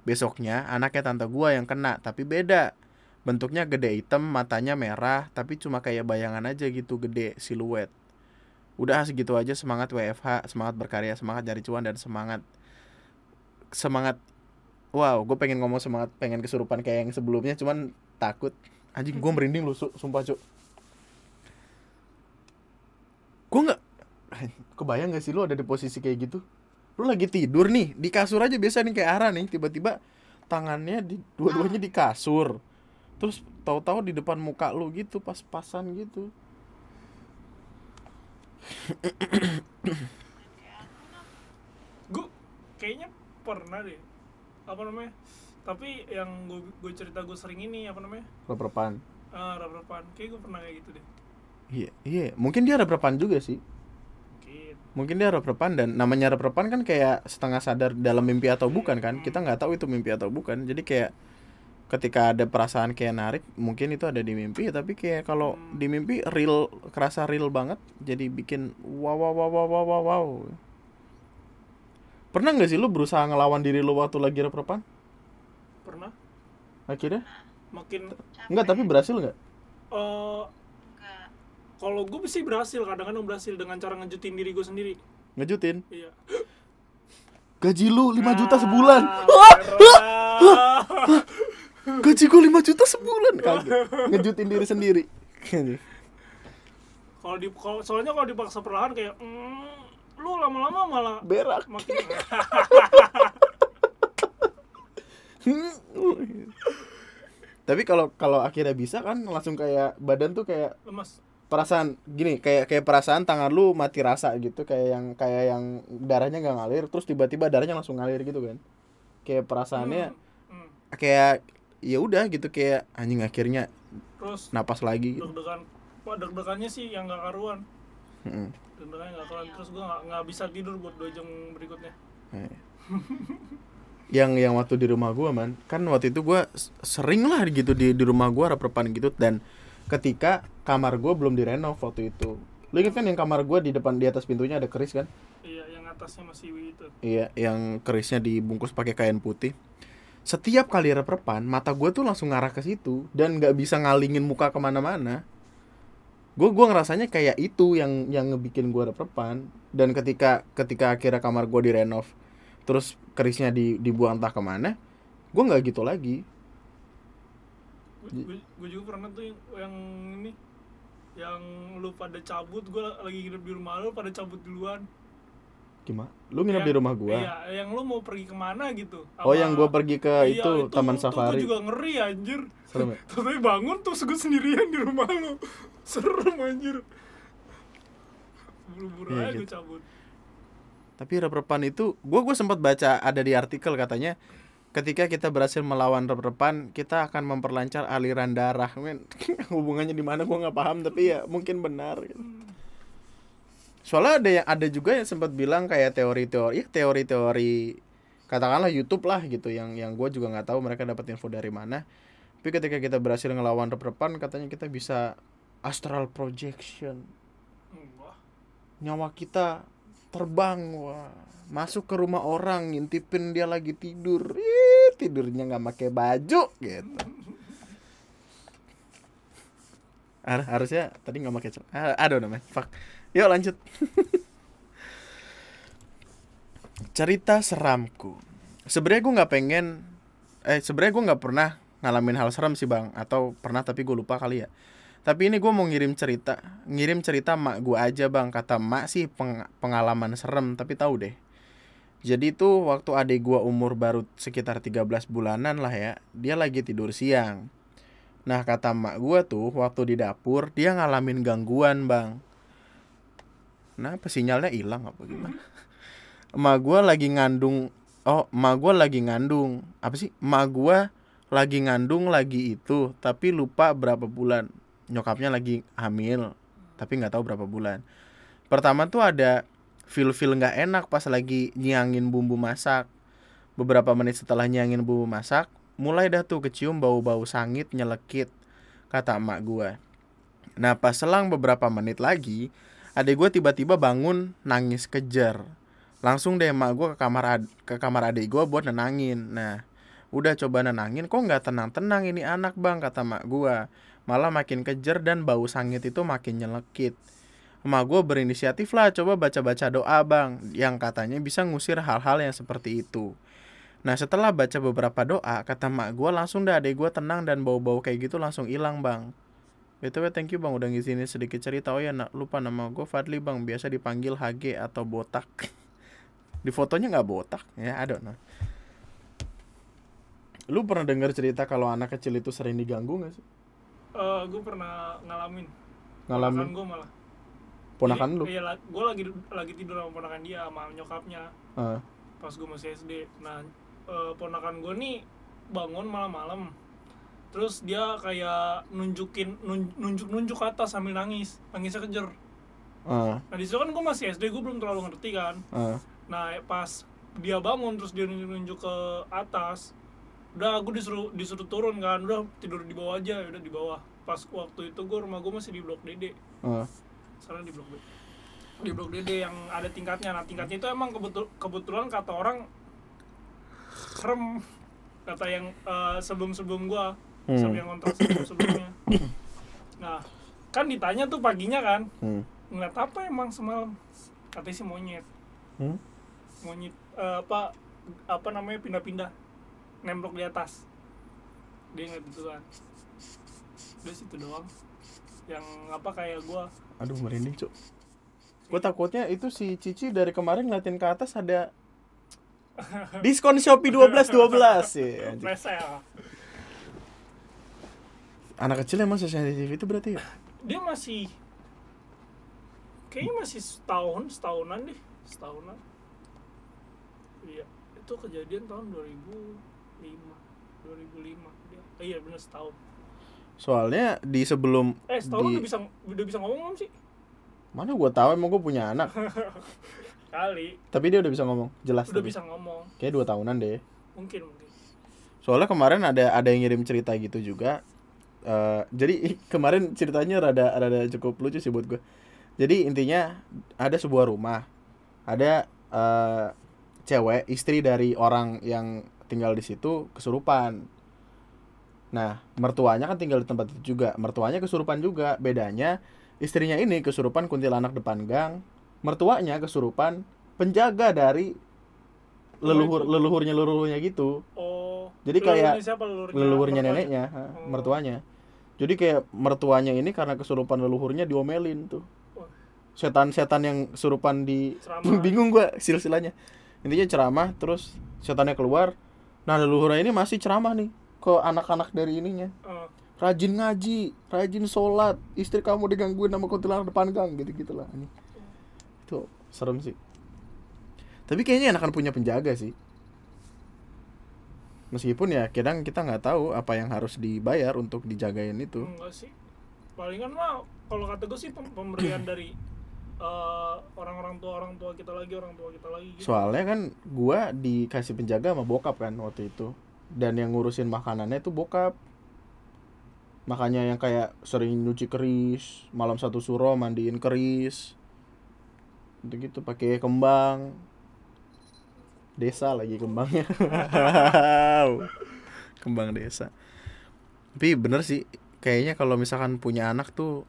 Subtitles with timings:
[0.03, 2.75] Besoknya anaknya tante gua yang kena tapi beda.
[3.23, 7.91] Bentuknya gede hitam matanya merah tapi cuma kayak bayangan aja gitu gede siluet.
[8.81, 12.43] Udah segitu aja semangat WFH semangat berkarya semangat cari cuan dan semangat
[13.73, 14.19] semangat
[14.93, 18.51] wow gue pengen ngomong semangat pengen kesurupan kayak yang sebelumnya cuman takut.
[18.93, 20.41] Anjing gue merinding lu su- sumpah cuk
[23.53, 23.81] gue nggak
[24.83, 26.43] kebayang gak sih lu ada di posisi kayak gitu?
[26.99, 30.03] Lu lagi tidur nih di kasur aja biasa nih kayak Ara nih tiba-tiba
[30.51, 32.61] tangannya di dua-duanya di kasur.
[33.17, 36.29] Terus tahu-tahu di depan muka lu gitu pas-pasan gitu.
[42.13, 42.27] Gue
[42.77, 43.09] kayaknya
[43.47, 43.97] pernah deh.
[44.69, 45.11] Apa namanya?
[45.63, 48.27] Tapi yang gue gue cerita gue sering ini apa namanya?
[48.51, 49.01] Reprepan.
[49.33, 51.05] Uh, rap-rapan kayak gue pernah kayak gitu deh.
[51.73, 52.25] Iya iya.
[52.37, 53.57] Mungkin dia reprepan juga sih
[54.53, 59.01] mungkin mungkin dia reprepan dan namanya reprepan kan kayak setengah sadar dalam mimpi atau bukan
[59.01, 59.25] kan?
[59.25, 60.69] Kita nggak tahu itu mimpi atau bukan.
[60.69, 61.11] Jadi kayak
[61.93, 64.69] ketika ada perasaan kayak narik mungkin itu ada di mimpi.
[64.69, 69.67] Tapi kayak kalau di mimpi real kerasa real banget jadi bikin wow wow wow wow
[69.69, 70.27] wow wow, wow.
[72.33, 74.81] pernah nggak sih lu berusaha ngelawan diri lu waktu lagi reprepan
[75.85, 76.11] pernah.
[76.89, 77.23] Akhirnya?
[77.73, 78.13] Makin
[78.49, 79.37] nggak tapi berhasil nggak?
[79.93, 80.62] Enggak.
[81.83, 84.95] Kalau gue sih berhasil kadang-kadang berhasil dengan cara ngejutin diri gue sendiri.
[85.35, 85.83] Ngejutin?
[85.91, 86.15] Iya.
[87.59, 89.03] Gaji lu 5 juta sebulan.
[92.07, 93.35] gaji gua 5 juta sebulan.
[93.43, 93.91] Kagak.
[94.15, 95.03] Ngejutin diri sendiri.
[97.23, 101.67] Kalau di kalau soalnya kalau dipaksa perlahan kayak mm, lu lama-lama malah berak.
[101.67, 101.99] makin
[107.63, 111.19] tapi kalau kalau akhirnya bisa kan langsung kayak badan tuh kayak lemas
[111.53, 116.41] perasaan gini kayak kayak perasaan tangan lu mati rasa gitu kayak yang kayak yang darahnya
[116.41, 118.57] nggak ngalir terus tiba-tiba darahnya langsung ngalir gitu kan
[119.29, 120.17] kayak perasaannya
[120.49, 120.69] Hmm, hmm.
[120.97, 121.45] kayak
[121.85, 123.69] ya udah gitu kayak anjing akhirnya
[124.17, 125.29] terus napas lagi gitu.
[125.29, 125.61] deg-degan
[126.03, 127.69] wah deg-degannya sih yang gak karuan
[128.25, 128.49] Mm-mm.
[128.81, 131.93] deg-degannya gak karuan terus gue gak, nggak bisa tidur buat dua jam berikutnya
[132.33, 132.49] Eh.
[134.09, 136.49] yang yang waktu di rumah gua man kan waktu itu gua
[136.81, 139.41] sering lah gitu di di rumah gua reprepan gitu dan
[139.93, 142.41] ketika kamar gua belum direnov waktu itu
[142.73, 145.05] lu inget kan yang kamar gua di depan di atas pintunya ada keris kan
[145.45, 149.53] iya yang atasnya masih itu Iya, yang kerisnya dibungkus pakai kain putih.
[150.23, 154.55] Setiap kali reprepan, mata gue tuh langsung ngarah ke situ dan nggak bisa ngalingin muka
[154.55, 155.27] ke mana-mana.
[156.39, 159.51] Gue gua ngerasanya kayak itu yang yang ngebikin gue reprepan.
[159.75, 162.07] Dan ketika ketika akhirnya kamar gue direnov,
[162.63, 164.79] terus kerisnya di, dibuang entah ke mana,
[165.35, 166.23] gue nggak gitu lagi.
[168.05, 169.75] Gue juga pernah tuh yang, yang
[170.19, 170.33] ini
[171.13, 171.41] yang
[171.79, 174.83] lu pada cabut gue lagi hidup di rumah lu pada cabut duluan
[175.83, 179.03] gimana lu nginep Yang- di rumah gua Iya, yang lu mau pergi ke mana gitu.
[179.03, 182.41] oh Sama- yang gua pergi ke Iya, itu, taman tuh safari gua juga ngeri anjir.
[182.65, 185.43] serem ya Tapi bangun terus gue sendirian di rumah lu.
[185.83, 186.87] Serem anjir.
[188.69, 189.53] Buru-buru Iya, aja gue gitu.
[189.53, 189.83] cabut.
[190.95, 194.15] Tapi rep-repan itu, gue gue sempat baca ada di artikel katanya,
[194.73, 198.73] ketika kita berhasil melawan rep-repan, kita akan memperlancar aliran darah.
[198.81, 199.05] Men,
[199.55, 202.01] hubungannya di mana gue nggak paham, tapi ya mungkin benar.
[202.05, 202.21] gitu.
[203.87, 207.53] Soalnya ada yang ada juga yang sempat bilang kayak teori-teori, ya teori-teori
[208.27, 211.85] katakanlah YouTube lah gitu, yang yang gue juga nggak tahu mereka dapat info dari mana.
[212.41, 215.15] Tapi ketika kita berhasil ngelawan rep-repan, katanya kita bisa
[215.63, 217.07] astral projection
[218.83, 219.63] nyawa kita
[220.11, 221.15] terbang wah
[221.55, 224.43] masuk ke rumah orang ngintipin dia lagi tidur Ih,
[224.95, 226.97] tidurnya nggak pakai baju gitu.
[230.23, 232.71] Har- harusnya tadi nggak pakai celana aduh namanya fuck.
[233.13, 233.57] Yuk lanjut.
[236.97, 238.17] Cerita seramku.
[238.65, 239.67] Sebenarnya gue nggak pengen
[240.43, 241.49] eh sebenarnya gue nggak pernah
[241.83, 242.95] ngalamin hal seram sih bang.
[242.95, 244.49] Atau pernah tapi gue lupa kali ya.
[245.03, 246.39] Tapi ini gue mau ngirim cerita
[246.71, 248.31] ngirim cerita mak gue aja bang.
[248.31, 251.15] Kata mak sih peng- pengalaman serem tapi tahu deh
[252.03, 256.91] jadi itu waktu adik gue umur baru sekitar 13 bulanan lah ya dia lagi tidur
[256.91, 257.47] siang.
[258.27, 262.19] Nah kata mak gue tuh waktu di dapur dia ngalamin gangguan bang.
[263.79, 264.11] Kenapa?
[264.11, 265.39] Sinyalnya hilang apa gimana?
[266.37, 267.71] Emak gue lagi ngandung
[268.03, 269.63] oh emak gue lagi ngandung.
[269.79, 270.11] Apa sih?
[270.19, 270.79] Emak gue
[271.31, 274.51] lagi ngandung lagi itu tapi lupa berapa bulan.
[274.91, 276.35] Nyokapnya lagi hamil
[276.75, 277.79] tapi nggak tahu berapa bulan.
[278.51, 279.47] Pertama tuh ada
[279.93, 282.89] feel feel nggak enak pas lagi nyiangin bumbu masak.
[283.53, 288.29] Beberapa menit setelah nyiangin bumbu masak mulai dah tuh kecium bau bau sangit nyelekit
[288.93, 289.71] kata emak gue
[290.53, 292.53] nah pas selang beberapa menit lagi
[292.93, 295.41] adik gue tiba-tiba bangun nangis kejer.
[296.05, 299.33] Langsung deh emak gue ke kamar ad- ke kamar adik gue buat nenangin.
[299.33, 299.65] Nah
[300.13, 302.85] udah coba nenangin kok nggak tenang tenang ini anak bang?
[302.85, 303.65] kata emak gue
[304.05, 306.93] malah makin kejer dan bau sangit itu makin nyelekit
[307.63, 312.83] emak gue berinisiatif lah coba baca-baca doa bang yang katanya bisa ngusir hal-hal yang seperti
[312.83, 313.15] itu
[313.83, 317.83] nah setelah baca beberapa doa kata emak gue langsung dah adek gue tenang dan bau-bau
[317.83, 319.11] kayak gitu langsung hilang bang
[319.83, 323.19] BTW thank you bang udah ngizinin sedikit cerita Oh ya nak lupa nama gue Fadli
[323.19, 325.27] bang Biasa dipanggil HG atau botak
[326.47, 328.15] Di fotonya nggak botak Ya I don't know
[330.51, 333.27] Lu pernah dengar cerita kalau anak kecil itu sering diganggu gak sih?
[333.95, 335.47] Eh, gue pernah ngalamin.
[336.11, 336.89] Ngalamin gue malah.
[337.83, 338.25] Ponakan lu?
[338.25, 341.79] Iya, gue lagi lagi tidur sama ponakan dia sama nyokapnya Ah,
[342.17, 342.93] pas gue masih SD.
[343.19, 343.43] Nah,
[343.85, 344.97] eh, ponakan gue nih
[345.49, 346.55] bangun malam-malam.
[347.29, 352.07] Terus dia kayak nunjukin nun- nunjuk-nunjuk ke atas sambil nangis, nangisnya kejer.
[352.83, 355.41] ah, Nah di situ kan gue masih SD, gue belum terlalu ngerti kan.
[355.51, 355.79] ah.
[356.07, 356.85] Nah pas
[357.17, 358.75] dia bangun terus dia nunjuk-nunjuk ke
[359.09, 359.73] atas,
[360.33, 363.79] udah aku disuruh disuruh turun kan, udah tidur di bawah aja, udah di bawah.
[364.03, 366.67] Pas waktu itu gue rumah gue masih di blok DD, ah.
[367.23, 367.75] Sekarang di blok B.
[368.61, 370.11] Di blok DD yang ada tingkatnya.
[370.13, 372.45] Nah tingkatnya itu emang kebetul kebetulan kata orang
[373.95, 374.43] serem
[375.03, 377.39] kata yang eh, sebelum-sebelum gua Hmm.
[377.39, 378.69] sebelum yang kontrak sebelum sebelumnya.
[379.79, 380.03] Nah
[380.51, 382.27] kan ditanya tuh paginya kan Hmm.
[382.51, 383.79] ngeliat apa emang semalam
[384.29, 385.07] katanya sih monyet
[385.57, 385.79] Hmm?
[386.43, 387.55] monyet eh, apa
[388.05, 389.11] apa namanya pindah-pindah
[389.81, 390.67] nemplok di atas
[391.73, 392.43] dia ngeliat gitu kan
[393.81, 394.47] udah situ doang
[395.31, 396.51] yang apa kayak gua.
[396.83, 397.53] Aduh merinding cuk.
[398.53, 401.49] Gue takutnya itu si Cici dari kemarin ngeliatin ke atas ada
[403.05, 405.81] Diskon Shopee 12 12 ya.
[408.37, 410.05] Anak kecil emang sesensitif itu berarti ya?
[410.43, 411.07] dia masih
[412.91, 415.59] kayaknya masih setahun setahunan deh setahunan.
[417.23, 417.47] Iya
[417.79, 419.87] itu kejadian tahun 2005
[420.67, 421.63] 2005 dia.
[421.63, 422.55] Oh, iya bener setahun
[423.37, 426.71] Soalnya di sebelum eh setahun di udah bisa udah bisa ngomong belum sih?
[427.53, 428.93] Mana gue tahu emang gue punya anak.
[430.15, 430.57] Kali.
[430.69, 432.09] Tapi dia udah bisa ngomong jelas udah tapi.
[432.13, 432.63] bisa ngomong.
[432.77, 433.59] Kayak dua tahunan deh.
[433.97, 434.49] Mungkin mungkin.
[435.25, 437.65] Soalnya kemarin ada ada yang ngirim cerita gitu juga.
[438.23, 438.95] Eh, jadi
[439.33, 441.81] kemarin ceritanya rada rada cukup lucu sih buat gue
[442.41, 443.21] jadi intinya
[443.61, 444.49] ada sebuah rumah.
[445.05, 446.27] Ada eh,
[446.89, 450.65] cewek istri dari orang yang tinggal di situ kesurupan
[451.93, 453.93] nah mertuanya kan tinggal di tempat itu juga.
[454.01, 455.21] Mertuanya kesurupan juga.
[455.21, 455.79] Bedanya
[456.19, 458.41] istrinya ini kesurupan kuntilanak depan gang.
[458.81, 460.03] Mertuanya kesurupan
[460.41, 461.37] penjaga dari
[462.43, 464.27] leluhur leluhurnya leluhurnya gitu.
[464.35, 465.85] Oh Jadi kayak leluhurnya siapa?
[466.17, 467.47] Leluhurnya neneknya Oh.
[467.47, 468.03] mertuanya.
[468.59, 471.85] Jadi kayak mertuanya ini karena kesurupan leluhurnya diomelin tuh.
[472.73, 474.99] Setan-setan yang surupan di Ceramah.
[475.05, 476.17] bingung gua silsilanya
[476.63, 478.73] intinya ceramah terus setannya keluar.
[479.29, 482.31] Nah leluhurnya ini masih ceramah nih ke anak-anak dari ininya.
[482.47, 482.67] Eh,
[483.03, 487.67] rajin ngaji rajin sholat istri kamu digangguin sama kuntilanak depan gang gitu gitulah
[488.87, 488.99] itu
[489.35, 489.75] serem sih.
[491.11, 492.55] Tapi kayaknya enakan punya penjaga sih.
[494.71, 498.65] Meskipun ya kadang kita nggak tahu apa yang harus dibayar untuk dijagain itu.
[498.65, 499.11] Enggak sih.
[499.75, 502.33] Palingan mah kalau kata gue sih pem- pemberian dari
[503.03, 506.07] eh, orang-orang tua orang tua kita lagi orang tua kita lagi gitu.
[506.07, 509.51] soalnya kan gua dikasih penjaga sama bokap kan waktu itu
[509.93, 511.77] dan yang ngurusin makanannya itu bokap.
[513.23, 517.79] Makanya yang kayak sering nyuci keris malam satu suro mandiin keris.
[519.05, 520.57] Gitu gitu pakai kembang.
[522.19, 523.25] Desa lagi kembangnya.
[525.63, 526.35] Kembang desa.
[527.33, 528.05] Tapi bener sih
[528.43, 530.27] kayaknya kalau misalkan punya anak tuh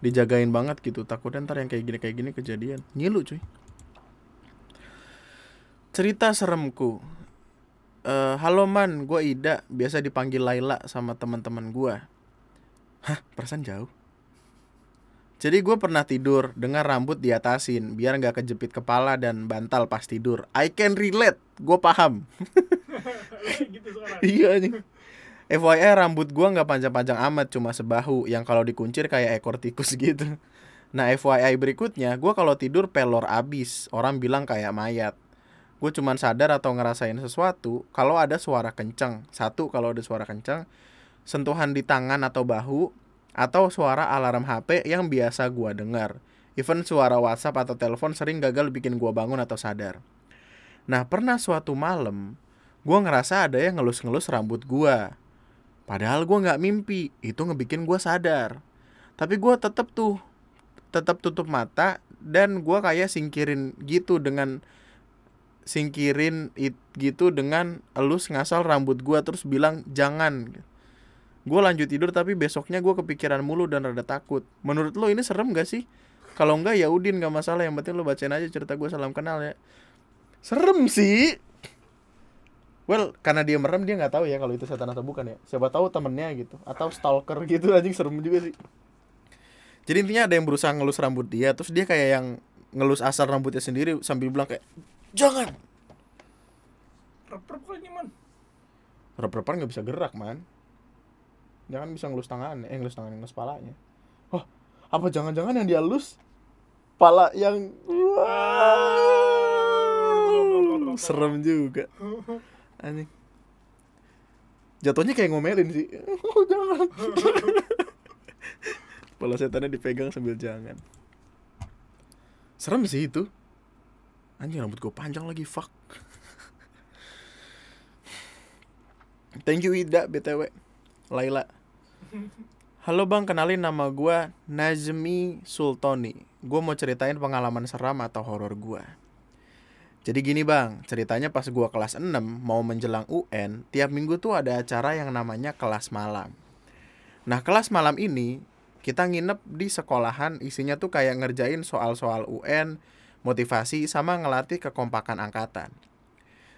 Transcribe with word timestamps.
dijagain 0.00 0.50
banget 0.50 0.80
gitu. 0.80 1.04
Takutnya 1.04 1.44
ntar 1.44 1.60
yang 1.60 1.68
kayak 1.68 1.84
gini 1.84 1.98
kayak 2.00 2.16
gini 2.16 2.30
kejadian. 2.32 2.80
Ngilu 2.96 3.22
cuy. 3.28 3.40
Cerita 5.92 6.30
seremku 6.30 7.17
Eh, 8.08 8.34
halo 8.40 8.64
man 8.64 9.04
gue 9.04 9.20
Ida. 9.36 9.68
Biasa 9.68 10.00
dipanggil 10.00 10.40
Laila 10.40 10.80
sama 10.88 11.12
teman-teman 11.12 11.68
gue 11.76 11.92
hah 13.04 13.20
perasaan 13.36 13.60
jauh. 13.60 13.90
Jadi 15.36 15.60
gue 15.60 15.76
pernah 15.76 16.08
tidur 16.08 16.56
dengan 16.56 16.88
rambut 16.88 17.20
diatasin 17.20 18.00
biar 18.00 18.16
nggak 18.16 18.40
kejepit 18.40 18.72
kepala 18.72 19.20
dan 19.20 19.44
bantal 19.44 19.92
pas 19.92 20.08
tidur. 20.08 20.48
I 20.56 20.72
can 20.72 20.96
relate 20.96 21.36
gue 21.60 21.76
paham. 21.76 22.24
Gitu 23.76 23.88
iya 24.24 24.56
anjing. 24.56 24.80
FYI 25.48 25.96
rambut 25.96 26.28
gua 26.28 26.52
nggak 26.52 26.68
panjang-panjang 26.68 27.18
amat 27.28 27.48
cuma 27.52 27.72
sebahu. 27.72 28.28
Yang 28.28 28.44
kalau 28.44 28.64
dikuncir 28.64 29.08
kayak 29.08 29.40
ekor 29.40 29.56
tikus 29.56 29.96
gitu. 30.00 30.36
Nah 30.92 31.12
FYI 31.12 31.56
berikutnya 31.56 32.16
gua 32.20 32.36
kalau 32.36 32.56
tidur 32.56 32.88
pelor 32.92 33.24
abis. 33.24 33.88
Orang 33.92 34.20
bilang 34.20 34.44
kayak 34.44 34.72
mayat. 34.76 35.16
Gue 35.78 35.94
cuman 35.94 36.18
sadar 36.18 36.50
atau 36.50 36.74
ngerasain 36.74 37.16
sesuatu 37.22 37.86
kalau 37.94 38.18
ada 38.18 38.36
suara 38.36 38.74
kenceng. 38.74 39.22
Satu 39.30 39.70
kalau 39.70 39.94
ada 39.94 40.02
suara 40.02 40.26
kenceng, 40.26 40.66
sentuhan 41.22 41.70
di 41.70 41.86
tangan 41.86 42.24
atau 42.26 42.42
bahu, 42.42 42.90
atau 43.38 43.70
suara 43.70 44.10
alarm 44.10 44.42
HP 44.42 44.82
yang 44.82 45.06
biasa 45.06 45.46
gua 45.54 45.70
dengar. 45.70 46.18
Even 46.58 46.82
suara 46.82 47.22
WhatsApp 47.22 47.62
atau 47.62 47.78
telepon 47.78 48.10
sering 48.10 48.42
gagal 48.42 48.74
bikin 48.74 48.98
gua 48.98 49.14
bangun 49.14 49.38
atau 49.38 49.54
sadar. 49.54 50.02
Nah 50.90 51.06
pernah 51.06 51.38
suatu 51.38 51.78
malam 51.78 52.34
gua 52.82 52.98
ngerasa 52.98 53.46
ada 53.46 53.62
yang 53.62 53.78
ngelus-ngelus 53.78 54.26
rambut 54.26 54.66
gua. 54.66 55.14
Padahal 55.86 56.26
gua 56.26 56.50
nggak 56.50 56.58
mimpi, 56.58 57.14
itu 57.22 57.38
ngebikin 57.38 57.86
gua 57.86 58.02
sadar. 58.02 58.58
Tapi 59.14 59.38
gua 59.38 59.54
tetep 59.54 59.86
tuh, 59.94 60.18
tetap 60.90 61.22
tutup 61.22 61.46
mata 61.46 62.02
dan 62.18 62.66
gua 62.66 62.82
kayak 62.82 63.06
singkirin 63.06 63.78
gitu 63.86 64.18
dengan 64.18 64.58
singkirin 65.68 66.48
it, 66.56 66.72
gitu 66.96 67.28
dengan 67.28 67.84
elus 67.92 68.32
ngasal 68.32 68.64
rambut 68.64 69.04
gua 69.04 69.20
terus 69.20 69.44
bilang 69.44 69.84
jangan. 69.92 70.48
Gue 71.44 71.60
lanjut 71.60 71.88
tidur 71.88 72.08
tapi 72.08 72.32
besoknya 72.32 72.80
gua 72.80 72.96
kepikiran 72.96 73.44
mulu 73.44 73.68
dan 73.68 73.84
rada 73.84 74.00
takut. 74.00 74.48
Menurut 74.64 74.96
lo 74.96 75.12
ini 75.12 75.20
serem 75.20 75.52
gak 75.52 75.68
sih? 75.68 75.84
Kalau 76.40 76.56
enggak 76.56 76.80
ya 76.80 76.88
udin 76.88 77.20
gak 77.20 77.28
masalah 77.28 77.68
yang 77.68 77.76
penting 77.76 78.00
lo 78.00 78.04
bacain 78.04 78.32
aja 78.32 78.48
cerita 78.48 78.80
gue 78.80 78.88
salam 78.88 79.12
kenal 79.12 79.44
ya. 79.44 79.52
Serem 80.40 80.88
sih. 80.88 81.36
Well, 82.88 83.12
karena 83.20 83.44
dia 83.44 83.60
merem 83.60 83.84
dia 83.84 84.00
nggak 84.00 84.16
tahu 84.16 84.24
ya 84.24 84.40
kalau 84.40 84.56
itu 84.56 84.64
setan 84.64 84.88
atau 84.88 85.04
bukan 85.04 85.28
ya. 85.28 85.36
Siapa 85.44 85.68
tahu 85.68 85.92
temennya 85.92 86.32
gitu 86.32 86.56
atau 86.64 86.88
stalker 86.88 87.44
gitu 87.44 87.72
anjing 87.76 87.92
serem 87.92 88.24
juga 88.24 88.48
sih. 88.48 88.56
Jadi 89.84 90.04
intinya 90.04 90.24
ada 90.24 90.36
yang 90.36 90.48
berusaha 90.48 90.72
ngelus 90.72 91.00
rambut 91.00 91.28
dia, 91.28 91.52
terus 91.56 91.72
dia 91.72 91.88
kayak 91.88 92.08
yang 92.12 92.26
ngelus 92.76 93.00
asal 93.00 93.24
rambutnya 93.24 93.64
sendiri 93.64 94.00
sambil 94.04 94.28
bilang 94.28 94.44
kayak 94.44 94.60
jangan. 95.14 95.54
rep-rep 97.28 97.60
kayaknya 97.68 97.92
man 97.92 98.08
Rep-repan 99.18 99.58
nggak 99.60 99.70
bisa 99.74 99.82
gerak 99.82 100.14
man. 100.14 100.46
Jangan 101.68 101.92
bisa 101.92 102.08
ngelus 102.08 102.30
tangan, 102.30 102.64
eh 102.64 102.76
ngelus 102.80 102.96
tangan 102.96 103.12
ngelus 103.12 103.36
palanya. 103.36 103.74
Oh, 104.32 104.46
apa 104.88 105.06
jangan-jangan 105.12 105.58
yang 105.58 105.66
dia 105.68 105.84
elus 105.84 106.16
pala 106.98 107.30
yang 107.36 107.70
Wow, 108.18 108.26
serem 110.98 111.38
juga. 111.44 111.86
Anjing. 112.82 113.06
Jatuhnya 114.82 115.14
kayak 115.14 115.30
ngomelin 115.30 115.70
sih. 115.70 115.86
Oh, 116.22 116.42
jangan. 116.50 116.86
Kepala 119.14 119.34
setannya 119.38 119.70
dipegang 119.70 120.10
sambil 120.14 120.34
jangan. 120.38 120.74
Serem 122.58 122.86
sih 122.86 123.06
itu. 123.06 123.26
Anjing 124.38 124.62
rambut 124.62 124.78
gue 124.78 124.94
panjang 124.94 125.26
lagi, 125.26 125.42
fuck. 125.42 125.70
Thank 129.42 129.66
you 129.66 129.74
Ida 129.74 130.06
BTW. 130.06 130.50
Laila. 131.10 131.46
Halo 132.86 133.04
bang, 133.04 133.26
kenalin 133.26 133.60
nama 133.60 133.90
gue 133.90 134.30
Nazmi 134.46 135.42
Sultoni. 135.42 136.14
Gue 136.40 136.60
mau 136.62 136.78
ceritain 136.78 137.18
pengalaman 137.18 137.66
seram 137.66 137.98
atau 138.00 138.22
horor 138.22 138.54
gue. 138.54 138.82
Jadi 140.08 140.24
gini 140.24 140.40
bang, 140.40 140.80
ceritanya 140.88 141.28
pas 141.28 141.44
gua 141.52 141.68
kelas 141.68 142.00
6 142.00 142.16
mau 142.22 142.64
menjelang 142.64 143.04
UN, 143.12 143.68
tiap 143.68 143.92
minggu 143.92 144.16
tuh 144.16 144.40
ada 144.40 144.56
acara 144.56 144.96
yang 144.96 145.12
namanya 145.12 145.52
kelas 145.52 145.92
malam. 145.92 146.32
Nah 147.28 147.44
kelas 147.44 147.68
malam 147.68 147.98
ini 148.00 148.40
kita 148.80 149.04
nginep 149.04 149.36
di 149.44 149.68
sekolahan 149.68 150.40
isinya 150.40 150.80
tuh 150.80 150.88
kayak 150.88 151.20
ngerjain 151.20 151.60
soal-soal 151.60 152.24
UN, 152.24 152.80
motivasi 153.28 153.84
sama 153.84 154.16
ngelatih 154.16 154.56
kekompakan 154.56 155.20
angkatan. 155.20 155.68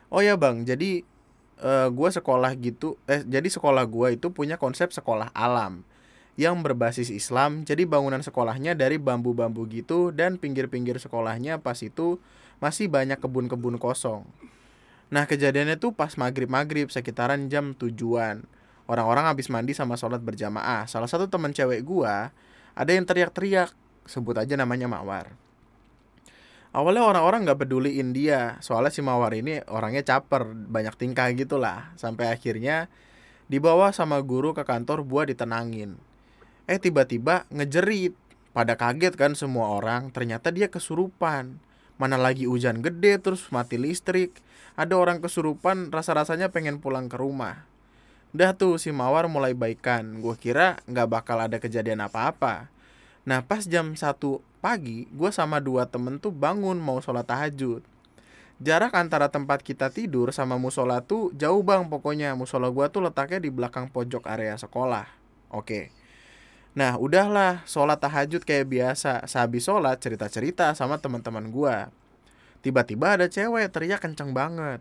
Oh 0.06 0.22
ya 0.22 0.38
bang, 0.38 0.62
jadi 0.62 1.02
eh, 1.58 1.88
gua 1.90 2.10
sekolah 2.14 2.54
gitu, 2.62 2.94
eh 3.10 3.26
jadi 3.26 3.46
sekolah 3.50 3.82
gua 3.90 4.14
itu 4.14 4.30
punya 4.30 4.54
konsep 4.54 4.94
sekolah 4.94 5.34
alam 5.34 5.82
yang 6.40 6.62
berbasis 6.64 7.10
Islam. 7.10 7.68
Jadi 7.68 7.84
bangunan 7.84 8.24
sekolahnya 8.24 8.72
dari 8.78 8.96
bambu-bambu 8.96 9.66
gitu 9.68 10.14
dan 10.14 10.38
pinggir-pinggir 10.38 10.96
sekolahnya 10.96 11.60
pas 11.60 11.76
itu 11.84 12.16
masih 12.64 12.88
banyak 12.88 13.20
kebun-kebun 13.20 13.76
kosong. 13.76 14.24
Nah 15.10 15.26
kejadiannya 15.26 15.76
tuh 15.76 15.92
pas 15.92 16.14
maghrib-maghrib 16.14 16.88
sekitaran 16.88 17.50
jam 17.52 17.74
tujuan. 17.74 18.46
Orang-orang 18.88 19.30
habis 19.30 19.52
mandi 19.52 19.76
sama 19.76 19.94
sholat 19.94 20.18
berjamaah. 20.18 20.88
Salah 20.88 21.06
satu 21.06 21.28
teman 21.30 21.52
cewek 21.52 21.84
gua 21.84 22.32
ada 22.72 22.90
yang 22.90 23.04
teriak-teriak. 23.04 23.74
Sebut 24.08 24.34
aja 24.34 24.56
namanya 24.56 24.88
Mawar. 24.88 25.49
Awalnya 26.70 27.02
orang-orang 27.02 27.42
nggak 27.42 27.66
peduliin 27.66 28.14
dia. 28.14 28.54
Soalnya 28.62 28.94
si 28.94 29.02
Mawar 29.02 29.34
ini 29.34 29.58
orangnya 29.66 30.06
caper, 30.06 30.54
banyak 30.54 30.94
tingkah 30.94 31.26
gitulah. 31.34 31.90
Sampai 31.98 32.30
akhirnya 32.30 32.86
dibawa 33.50 33.90
sama 33.90 34.22
guru 34.22 34.54
ke 34.54 34.62
kantor 34.62 35.02
buat 35.02 35.26
ditenangin. 35.26 35.98
Eh 36.70 36.78
tiba-tiba 36.78 37.50
ngejerit. 37.50 38.14
Pada 38.50 38.74
kaget 38.74 39.14
kan 39.14 39.38
semua 39.38 39.78
orang, 39.78 40.10
ternyata 40.10 40.50
dia 40.50 40.66
kesurupan. 40.66 41.58
Mana 41.98 42.18
lagi 42.18 42.50
hujan 42.50 42.82
gede 42.82 43.18
terus 43.18 43.46
mati 43.50 43.78
listrik. 43.78 44.38
Ada 44.74 44.94
orang 44.94 45.18
kesurupan 45.18 45.90
rasa-rasanya 45.90 46.54
pengen 46.54 46.78
pulang 46.78 47.10
ke 47.10 47.18
rumah. 47.18 47.66
Udah 48.30 48.54
tuh 48.54 48.78
si 48.78 48.94
Mawar 48.94 49.26
mulai 49.26 49.58
baikan. 49.58 50.22
Gue 50.22 50.38
kira 50.38 50.78
nggak 50.86 51.08
bakal 51.10 51.42
ada 51.42 51.58
kejadian 51.58 52.02
apa-apa. 52.02 52.70
Nah 53.28 53.44
pas 53.44 53.64
jam 53.64 53.92
1 53.92 54.00
pagi, 54.60 55.08
gue 55.08 55.30
sama 55.32 55.60
dua 55.60 55.88
temen 55.88 56.20
tuh 56.20 56.32
bangun 56.32 56.76
mau 56.76 57.00
sholat 57.00 57.24
tahajud. 57.28 57.84
Jarak 58.60 58.92
antara 58.92 59.32
tempat 59.32 59.64
kita 59.64 59.88
tidur 59.88 60.36
sama 60.36 60.60
musola 60.60 61.00
tuh 61.00 61.32
jauh 61.32 61.64
bang 61.64 61.88
pokoknya. 61.88 62.36
Musola 62.36 62.68
gue 62.68 62.86
tuh 62.92 63.00
letaknya 63.00 63.40
di 63.40 63.48
belakang 63.48 63.88
pojok 63.88 64.28
area 64.28 64.56
sekolah. 64.60 65.08
Oke. 65.48 65.90
Nah 66.70 66.94
udahlah 66.94 67.66
sholat 67.66 67.98
tahajud 67.98 68.46
kayak 68.46 68.70
biasa. 68.70 69.26
Sehabis 69.26 69.66
sholat 69.66 69.98
cerita-cerita 69.98 70.70
sama 70.78 71.02
teman-teman 71.02 71.50
gua. 71.50 71.90
Tiba-tiba 72.62 73.18
ada 73.18 73.26
cewek 73.26 73.72
teriak 73.74 74.04
kenceng 74.04 74.30
banget. 74.30 74.78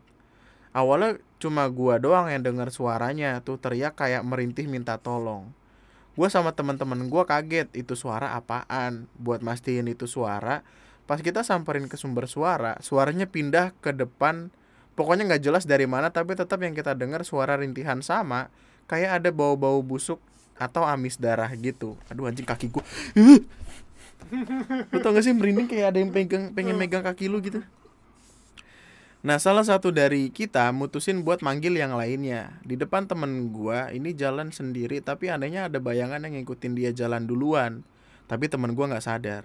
Awalnya 0.69 1.17
cuma 1.41 1.65
gua 1.71 1.97
doang 1.97 2.29
yang 2.29 2.45
dengar 2.45 2.69
suaranya 2.69 3.41
tuh 3.41 3.57
teriak 3.57 3.97
kayak 3.97 4.21
merintih 4.21 4.69
minta 4.69 5.01
tolong. 5.01 5.49
Gua 6.19 6.27
sama 6.27 6.51
teman-teman 6.51 6.99
gua 7.07 7.23
kaget 7.23 7.71
itu 7.71 7.95
suara 7.95 8.35
apaan. 8.35 9.07
Buat 9.15 9.39
mastiin 9.39 9.87
itu 9.87 10.03
suara, 10.03 10.67
pas 11.07 11.23
kita 11.23 11.47
samperin 11.47 11.87
ke 11.87 11.95
sumber 11.95 12.27
suara, 12.27 12.75
suaranya 12.83 13.23
pindah 13.23 13.71
ke 13.79 13.95
depan. 13.95 14.51
Pokoknya 14.99 15.31
nggak 15.31 15.47
jelas 15.47 15.63
dari 15.63 15.87
mana, 15.87 16.11
tapi 16.11 16.35
tetap 16.35 16.59
yang 16.59 16.75
kita 16.75 16.91
dengar 16.91 17.23
suara 17.23 17.55
rintihan 17.55 18.03
sama, 18.03 18.51
kayak 18.91 19.23
ada 19.23 19.31
bau-bau 19.31 19.79
busuk 19.79 20.19
atau 20.59 20.83
amis 20.83 21.15
darah 21.15 21.47
gitu. 21.55 21.95
Aduh 22.11 22.27
anjing 22.27 22.43
kaki 22.43 22.67
gua. 22.67 22.83
lu 24.91 24.99
tau 24.99 25.15
gak 25.15 25.23
sih 25.23 25.31
merinding 25.31 25.71
kayak 25.71 25.95
ada 25.95 26.03
yang 26.03 26.11
pegang 26.11 26.51
pengen 26.51 26.75
megang 26.75 26.99
kaki 26.99 27.31
lu 27.31 27.39
gitu. 27.39 27.63
Nah, 29.19 29.35
salah 29.35 29.67
satu 29.67 29.91
dari 29.91 30.31
kita 30.31 30.71
mutusin 30.71 31.27
buat 31.27 31.43
manggil 31.43 31.75
yang 31.75 31.91
lainnya. 31.91 32.55
Di 32.63 32.79
depan 32.79 33.03
temen 33.03 33.51
gua 33.51 33.91
ini 33.91 34.15
jalan 34.15 34.55
sendiri, 34.55 35.03
tapi 35.03 35.27
anehnya 35.27 35.67
ada 35.67 35.83
bayangan 35.83 36.23
yang 36.23 36.39
ngikutin 36.39 36.71
dia 36.71 36.95
jalan 36.95 37.27
duluan. 37.27 37.83
Tapi 38.31 38.47
temen 38.47 38.71
gua 38.71 38.87
nggak 38.87 39.03
sadar. 39.03 39.43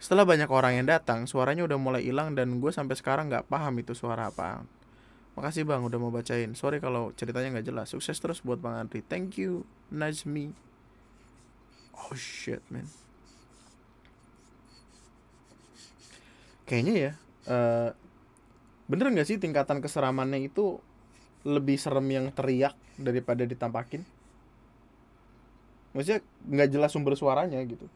Setelah 0.00 0.24
banyak 0.28 0.48
orang 0.52 0.80
yang 0.80 0.86
datang, 0.88 1.28
suaranya 1.28 1.64
udah 1.64 1.78
mulai 1.80 2.04
hilang 2.04 2.36
dan 2.36 2.60
gue 2.60 2.68
sampai 2.68 2.92
sekarang 2.92 3.32
nggak 3.32 3.48
paham 3.48 3.72
itu 3.80 3.96
suara 3.96 4.28
apa. 4.28 4.60
Makasih 5.32 5.64
bang 5.64 5.80
udah 5.80 5.96
mau 5.96 6.12
bacain. 6.12 6.52
Sorry 6.52 6.76
kalau 6.76 7.10
ceritanya 7.16 7.56
nggak 7.56 7.66
jelas. 7.72 7.88
Sukses 7.88 8.20
terus 8.20 8.44
buat 8.44 8.60
bang 8.60 8.84
Andri. 8.84 9.00
Thank 9.00 9.40
you, 9.40 9.64
Najmi. 9.88 10.52
Oh 11.96 12.12
shit 12.12 12.60
man. 12.68 12.84
Kayaknya 16.68 16.94
ya. 16.96 17.12
eh 17.44 17.90
bener 18.84 19.12
nggak 19.12 19.26
sih 19.28 19.36
tingkatan 19.40 19.80
keseramannya 19.80 20.48
itu 20.52 20.80
lebih 21.44 21.76
serem 21.76 22.08
yang 22.08 22.26
teriak 22.32 22.76
daripada 22.96 23.44
ditampakin? 23.44 24.04
Maksudnya 25.94 26.20
nggak 26.48 26.68
jelas 26.74 26.90
sumber 26.90 27.14
suaranya 27.14 27.60
gitu. 27.64 27.86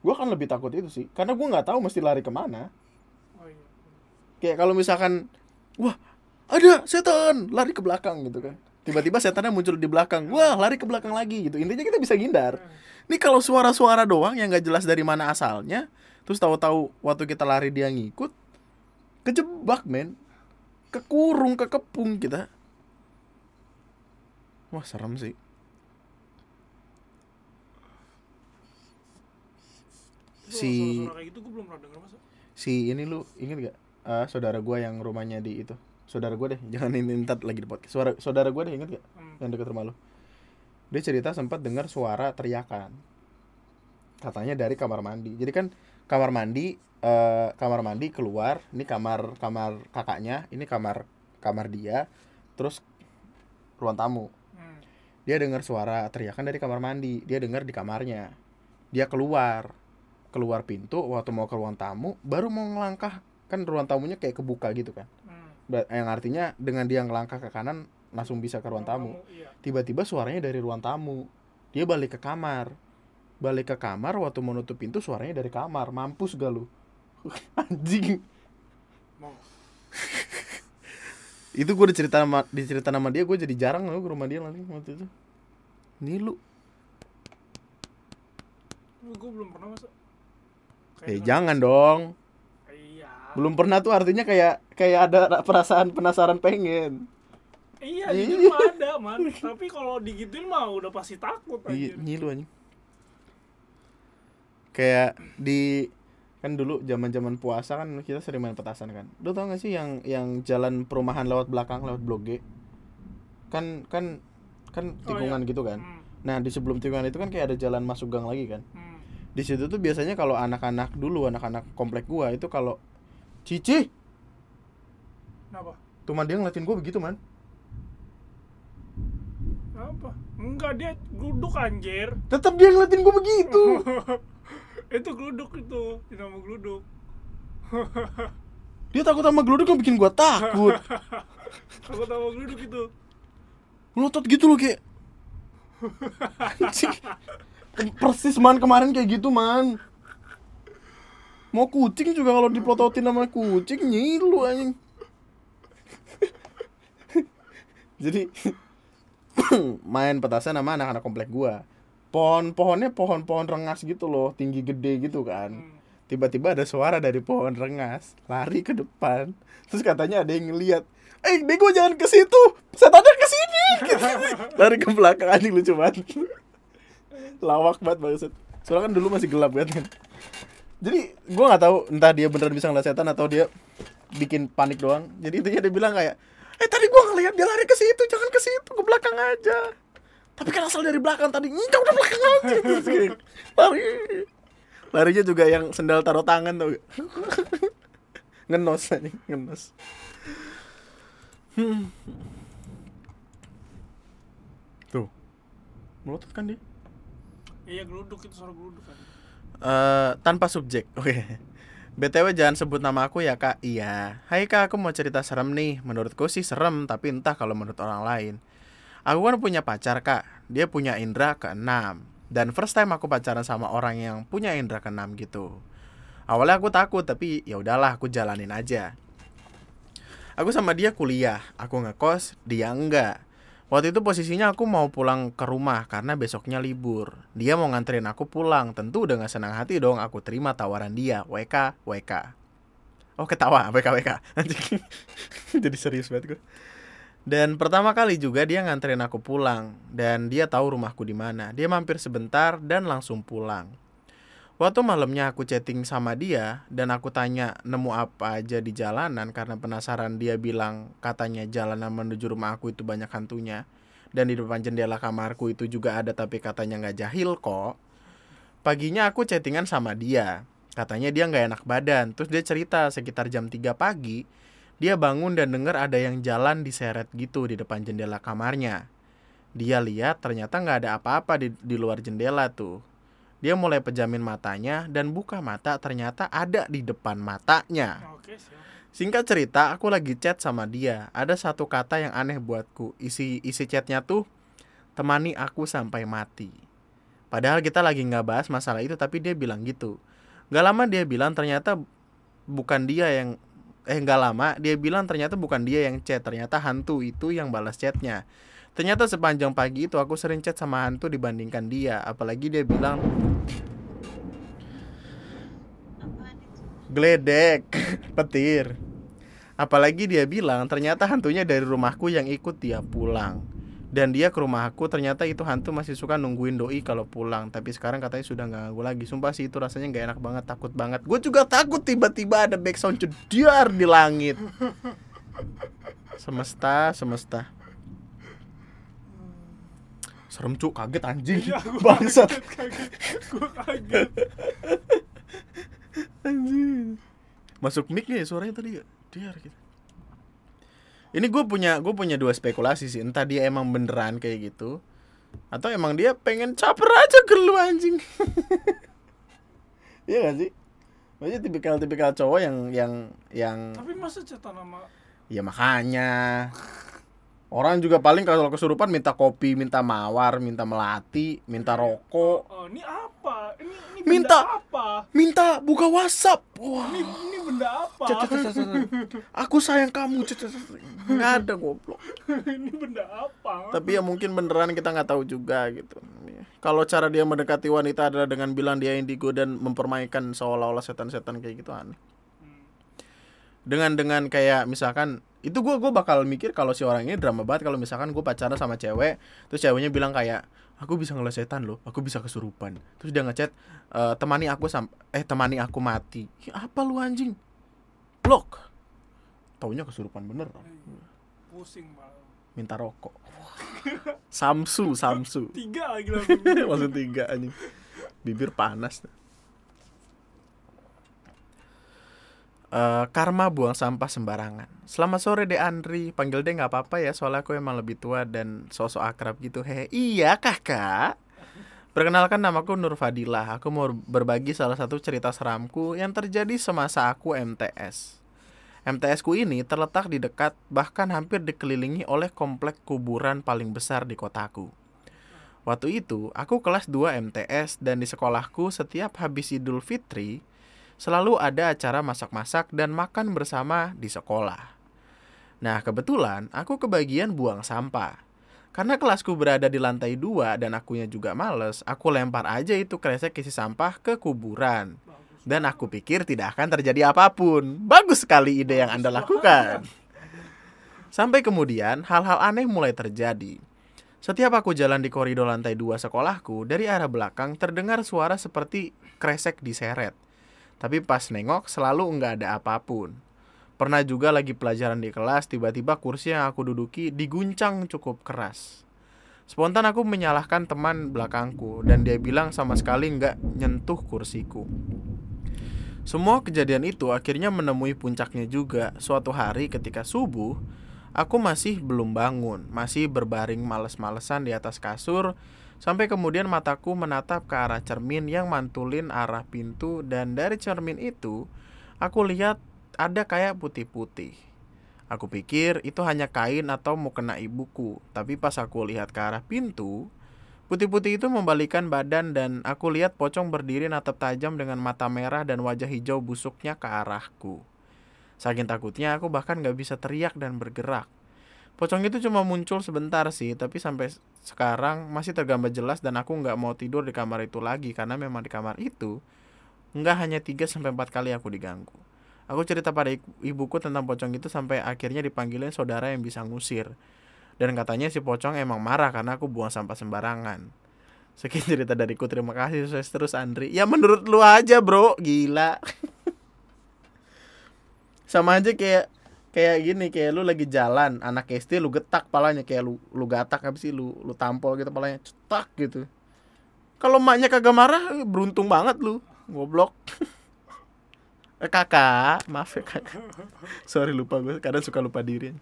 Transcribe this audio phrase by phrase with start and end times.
[0.00, 2.72] Gue kan lebih takut itu sih, karena gue nggak tahu mesti lari ke mana.
[3.36, 3.64] oh iya
[4.40, 5.28] Kayak kalau misalkan,
[5.76, 5.98] wah
[6.48, 8.56] ada setan, lari ke belakang gitu kan.
[8.80, 11.60] Tiba-tiba setannya muncul di belakang, wah lari ke belakang lagi gitu.
[11.60, 12.56] Intinya kita bisa ngindar.
[13.10, 15.90] Ini kalau suara-suara doang yang nggak jelas dari mana asalnya,
[16.24, 18.32] terus tahu-tahu waktu kita lari dia ngikut,
[19.26, 20.16] kejebak men,
[20.90, 22.50] kekurung, kekepung kita.
[24.70, 25.34] Wah serem sih.
[30.50, 32.18] Si- kayak gitu gue belum pernah denger masa
[32.58, 35.76] si ini lu inget gak Eh, saudara gua yang rumahnya di itu.
[36.08, 37.92] Saudara gua deh jangan ini ntar lagi di podcast.
[37.92, 39.36] Suara saudara gua deh inget gak hmm.
[39.44, 39.94] yang deket rumah lu.
[40.90, 42.90] Dia cerita sempat dengar suara teriakan.
[44.18, 45.36] Katanya dari kamar mandi.
[45.36, 45.66] Jadi kan
[46.08, 51.08] kamar mandi eh, kamar mandi keluar ini kamar kamar kakaknya ini kamar
[51.40, 52.06] kamar dia
[52.54, 52.84] terus
[53.80, 54.28] ruang tamu.
[54.52, 54.76] Hmm.
[55.24, 58.32] dia dengar suara teriakan dari kamar mandi dia dengar di kamarnya.
[58.92, 59.72] Dia keluar
[60.30, 63.18] keluar pintu waktu mau ke ruang tamu baru mau ngelangkah
[63.50, 65.08] kan ruang tamunya kayak kebuka gitu kan.
[65.24, 65.50] Hmm.
[65.88, 69.48] Yang artinya dengan dia ngelangkah ke kanan langsung bisa ke ruang tamu iya.
[69.64, 71.24] Tiba-tiba suaranya dari ruang tamu.
[71.72, 72.72] Dia balik ke kamar.
[73.40, 75.88] Balik ke kamar waktu mau nutup pintu suaranya dari kamar.
[75.94, 76.68] Mampus gak lu
[77.58, 78.20] anjing.
[79.20, 79.34] Mau.
[81.60, 84.62] Itu gue dicerita sama dicerita nama dia gue jadi jarang loh ke rumah dia nanti
[84.64, 85.06] waktu itu.
[86.00, 86.34] Ini lu.
[89.00, 89.88] Gue belum pernah masa
[91.00, 92.00] eh Kayak jangan dong.
[92.68, 93.10] Iya.
[93.34, 97.08] Belum pernah tuh artinya kayak kayak ada perasaan penasaran pengen.
[97.80, 98.24] Iya Iya.
[98.28, 99.20] jujur mah ada man.
[99.50, 102.50] Tapi kalau digituin mah udah pasti takut iya aja nyilu anjing.
[104.70, 105.88] Kayak di
[106.40, 109.04] kan dulu zaman zaman puasa kan kita sering main petasan kan.
[109.20, 112.30] Lu tau gak sih yang yang jalan perumahan lewat belakang lewat blok G?
[113.52, 114.24] Kan kan
[114.72, 115.48] kan Oh, tikungan iya.
[115.48, 115.78] gitu kan.
[115.80, 115.98] Hmm.
[116.20, 118.60] nah di sebelum tikungan itu kan kayak ada jalan masuk gang lagi kan.
[118.72, 119.00] Hmm.
[119.30, 122.76] di situ tuh biasanya kalau anak-anak dulu anak-anak komplek gua itu kalau
[123.46, 123.86] cici!
[125.48, 125.74] Kenapa?
[126.02, 127.14] Tuh man dia ngeliatin gua begitu man.
[129.74, 132.12] Apa enggak dia gluduk anjir.
[132.28, 133.62] Tetap dia ngeliatin gua begitu
[134.90, 136.82] itu gluduk itu dinamo gluduk
[138.90, 140.74] dia takut sama geluduk yang bikin gua takut.
[141.90, 142.82] Aku tahu gluduk itu.
[143.94, 144.82] Melotot gitu loh kayak.
[146.58, 146.94] Anjing.
[147.96, 149.78] persis man kemarin kayak gitu man.
[151.54, 154.74] Mau kucing juga kalau dipelototin sama kucing nyilu anjing.
[158.02, 158.26] Jadi
[159.94, 161.62] main petasan sama anak-anak komplek gua
[162.10, 165.50] pohon-pohonnya pohon-pohon rengas gitu loh tinggi gede gitu kan.
[165.54, 165.78] Hmm.
[166.10, 169.30] tiba-tiba ada suara dari pohon rengas lari ke depan.
[169.70, 170.82] Terus katanya ada yang ngeliat
[171.22, 172.42] eh bego jangan ke situ.
[172.74, 173.64] Setannya ke sini.
[174.58, 176.02] Lari ke belakang anjing lucu banget.
[177.46, 178.20] Lawak banget banget
[178.60, 179.70] soalnya kan dulu masih gelap kan.
[180.82, 183.46] Jadi gua nggak tahu entah dia beneran bisa ngeliat setan atau dia
[184.18, 185.06] bikin panik doang.
[185.22, 186.18] Jadi intinya dia bilang kayak
[186.60, 189.58] eh tadi gua ngeliat dia lari ke situ jangan ke situ ke belakang aja
[190.40, 192.56] tapi kan asal dari belakang tadi enggak udah belakang aja.
[192.64, 193.20] Terus kayak,
[193.60, 193.84] lari
[194.88, 196.80] larinya juga yang sendal taruh tangan tuh.
[198.48, 199.76] Ngenos aja ngenos.
[201.54, 201.92] Hmm.
[204.88, 205.06] tuh.
[206.08, 206.58] Melotot kan dia?
[207.68, 208.96] Iya gluduk itu suara gluduk kan.
[209.60, 210.88] Eh, tanpa subjek.
[210.98, 211.20] Oke.
[212.00, 213.60] BTW jangan sebut nama aku ya kak.
[213.60, 214.24] Iya.
[214.26, 215.84] Hai kak aku mau cerita serem nih.
[215.84, 218.34] Menurutku sih serem Tapi entah kalau menurut orang lain
[219.06, 223.72] Aku kan punya pacar kak Dia punya indera keenam Dan first time aku pacaran sama
[223.72, 225.60] orang yang punya indera keenam gitu
[226.28, 228.94] Awalnya aku takut Tapi ya udahlah aku jalanin aja
[230.36, 233.24] Aku sama dia kuliah Aku ngekos Dia enggak
[233.70, 237.14] Waktu itu posisinya aku mau pulang ke rumah karena besoknya libur.
[237.38, 238.74] Dia mau nganterin aku pulang.
[238.74, 241.22] Tentu gak senang hati dong aku terima tawaran dia.
[241.30, 242.34] WK, WK.
[243.14, 244.10] Oh ketawa, WK, WK.
[245.62, 246.40] Jadi serius banget gue.
[247.28, 249.76] Dan pertama kali juga dia nganterin aku pulang.
[249.92, 251.52] Dan dia tahu rumahku di mana.
[251.52, 253.68] Dia mampir sebentar dan langsung pulang.
[254.60, 259.56] Waktu malamnya aku chatting sama dia dan aku tanya nemu apa aja di jalanan karena
[259.56, 263.64] penasaran dia bilang katanya jalanan menuju rumah aku itu banyak hantunya
[264.12, 267.80] dan di depan jendela kamarku itu juga ada tapi katanya nggak jahil kok.
[268.60, 270.44] Paginya aku chattingan sama dia.
[270.76, 272.12] Katanya dia nggak enak badan.
[272.12, 274.28] Terus dia cerita sekitar jam 3 pagi
[274.80, 278.88] dia bangun dan dengar ada yang jalan diseret gitu di depan jendela kamarnya.
[279.52, 282.80] Dia lihat ternyata nggak ada apa-apa di, di luar jendela tuh.
[283.44, 288.00] Dia mulai pejamin matanya dan buka mata ternyata ada di depan matanya.
[288.16, 288.40] Oke.
[288.90, 291.12] Singkat cerita, aku lagi chat sama dia.
[291.12, 292.96] Ada satu kata yang aneh buatku.
[292.96, 294.24] Isi isi chatnya tuh
[294.96, 296.50] temani aku sampai mati.
[297.28, 300.00] Padahal kita lagi nggak bahas masalah itu, tapi dia bilang gitu.
[300.50, 301.78] Gak lama dia bilang ternyata
[302.50, 303.38] bukan dia yang
[303.88, 307.80] eh nggak lama dia bilang ternyata bukan dia yang chat, ternyata hantu itu yang balas
[307.80, 308.28] chatnya.
[308.74, 312.00] Ternyata sepanjang pagi itu aku sering chat sama hantu dibandingkan dia.
[312.00, 313.02] Apalagi dia bilang
[316.90, 317.70] Gledek,
[318.18, 318.74] petir.
[319.54, 323.59] Apalagi dia bilang ternyata hantunya dari rumahku yang ikut dia pulang.
[323.90, 327.50] Dan dia ke rumahku ternyata itu hantu masih suka nungguin doi kalau pulang.
[327.50, 329.04] Tapi sekarang katanya sudah nggak ganggu lagi.
[329.04, 331.02] Sumpah sih itu rasanya nggak enak banget, takut banget.
[331.02, 334.38] Gue juga takut tiba-tiba ada background cedar di langit.
[336.14, 337.50] Semesta, semesta.
[340.30, 341.42] Serem cuk, kaget anjing.
[341.42, 342.30] Iya, Bangsat.
[342.30, 342.90] kaget,
[343.58, 344.10] kaget.
[346.22, 346.94] Anjing.
[347.58, 348.78] Masuk mic nih suaranya tadi?
[349.10, 349.59] Diar gitu.
[351.10, 353.02] Ini gue punya gue punya dua spekulasi sih.
[353.02, 354.78] Entah dia emang beneran kayak gitu
[355.46, 357.96] atau emang dia pengen caper aja ke lu anjing.
[360.10, 360.50] Iya gak sih?
[361.22, 362.92] Maksudnya tipikal-tipikal cowok yang yang
[363.30, 364.82] yang Tapi masa cetan sama
[365.30, 366.10] ya makanya
[367.50, 372.80] orang juga paling kalau kesurupan minta kopi, minta mawar, minta melati, minta rokok, Oh, ini
[372.86, 373.52] apa?
[373.58, 374.38] Ini ini Minta.
[374.46, 375.04] apa?
[375.12, 376.40] minta buka WhatsApp.
[376.56, 376.88] Wah.
[376.88, 378.04] Ini ini benda apa?
[378.08, 378.68] Cet, cet, cet, cet.
[379.32, 380.24] Aku sayang kamu.
[380.24, 380.80] cet, cet, cet.
[381.10, 382.00] Nggak ada goblok.
[382.56, 383.74] ini benda apa?
[383.76, 386.00] Tapi ya mungkin beneran kita nggak tahu juga gitu.
[386.60, 391.64] Kalau cara dia mendekati wanita adalah dengan bilang dia indigo dan mempermainkan seolah-olah setan-setan kayak
[391.64, 391.96] gitu aneh.
[392.40, 392.60] Hmm.
[393.64, 397.64] Dengan dengan kayak misalkan itu gue gue bakal mikir kalau si orang ini drama banget
[397.64, 399.16] kalau misalkan gue pacaran sama cewek
[399.48, 400.44] terus ceweknya bilang kayak
[400.76, 402.76] aku bisa ngeliat setan loh aku bisa kesurupan.
[403.00, 403.50] Terus dia ngechat
[403.92, 406.24] "Eh, temani aku sam eh temani aku mati.
[406.44, 407.36] Ya, apa lu anjing?
[408.24, 408.60] Blok.
[409.60, 410.48] Taunya kesurupan bener
[411.52, 412.16] Pusing malah.
[412.56, 413.12] minta rokok.
[414.32, 415.52] Samsu Samsu.
[415.52, 416.40] Tiga lagi langsung.
[416.72, 417.52] Maksud tiga anjing.
[418.24, 419.04] Bibir panas
[422.70, 424.70] Eh, karma buang sampah sembarangan.
[424.86, 426.14] Selamat sore De Andri.
[426.14, 429.66] Panggil De nggak apa-apa ya Soalnya aku emang lebih tua dan sosok akrab gitu.
[429.66, 431.18] Hehe Iya kakak?
[431.90, 433.58] Perkenalkan namaku Nur Fadilah.
[433.58, 438.22] Aku mau berbagi salah satu cerita seramku Yang terjadi semasa aku MTS
[438.86, 444.16] MTS ku ini terletak di dekat bahkan hampir dikelilingi oleh komplek kuburan paling besar di
[444.16, 444.72] kotaku.
[445.68, 450.40] Waktu itu, aku kelas 2 MTS dan di sekolahku setiap habis Idul Fitri
[451.00, 454.76] selalu ada acara masak-masak dan makan bersama di sekolah.
[455.64, 458.20] Nah, kebetulan aku kebagian buang sampah.
[458.70, 463.32] Karena kelasku berada di lantai 2 dan akunya juga males, aku lempar aja itu kresek
[463.40, 465.00] isi sampah ke kuburan.
[465.40, 467.80] Dan aku pikir tidak akan terjadi apa pun.
[467.80, 469.88] Bagus sekali ide yang Anda lakukan.
[471.08, 473.58] Sampai kemudian hal-hal aneh mulai terjadi.
[474.20, 479.64] Setiap aku jalan di koridor lantai 2 sekolahku, dari arah belakang terdengar suara seperti kresek
[479.64, 480.12] diseret.
[480.80, 483.12] Tapi pas nengok selalu nggak ada apa pun.
[483.76, 488.88] Pernah juga lagi pelajaran di kelas, tiba-tiba kursi yang aku duduki diguncang cukup keras.
[489.44, 494.64] Spontan aku menyalahkan teman belakangku dan dia bilang sama sekali nggak nyentuh kursiku.
[496.06, 500.56] Semua kejadian itu akhirnya menemui puncaknya juga suatu hari ketika subuh
[501.10, 505.34] Aku masih belum bangun, masih berbaring males-malesan di atas kasur
[505.80, 511.50] Sampai kemudian mataku menatap ke arah cermin yang mantulin arah pintu Dan dari cermin itu
[511.98, 512.62] aku lihat
[512.94, 514.38] ada kayak putih-putih
[515.10, 519.42] Aku pikir itu hanya kain atau mau kena ibuku Tapi pas aku lihat ke arah
[519.42, 520.06] pintu
[520.70, 525.58] Putih-putih itu membalikan badan dan aku lihat pocong berdiri natap tajam dengan mata merah dan
[525.66, 527.66] wajah hijau busuknya ke arahku.
[528.40, 531.04] Saking takutnya aku bahkan gak bisa teriak dan bergerak.
[531.80, 534.12] pocong itu cuma muncul sebentar sih tapi sampai
[534.44, 538.44] sekarang masih tergambar jelas dan aku nggak mau tidur di kamar itu lagi karena memang
[538.44, 539.24] di kamar itu
[539.96, 541.96] nggak hanya 3 sampai empat kali aku diganggu.
[542.50, 546.92] Aku cerita pada ibu- ibuku tentang pocong itu sampai akhirnya dipanggilin saudara yang bisa ngusir.
[547.56, 550.68] Dan katanya si pocong emang marah karena aku buang sampah sembarangan.
[551.38, 552.26] Sekian cerita dariku.
[552.26, 553.70] Terima kasih sukses terus Andri.
[553.72, 555.14] Ya menurut lu aja bro.
[555.22, 555.78] Gila
[558.30, 559.10] sama aja kayak
[559.50, 563.58] kayak gini kayak lu lagi jalan anak SD lu getak palanya kayak lu lu gatak
[563.66, 566.06] apa sih lu lu tampol gitu palanya cetak gitu.
[567.02, 569.18] Kalau emaknya kagak marah beruntung banget lu
[569.50, 569.90] goblok.
[571.60, 573.20] Eh, kakak maaf ya kakak.
[573.84, 575.52] Sorry lupa gue kadang suka lupa diri.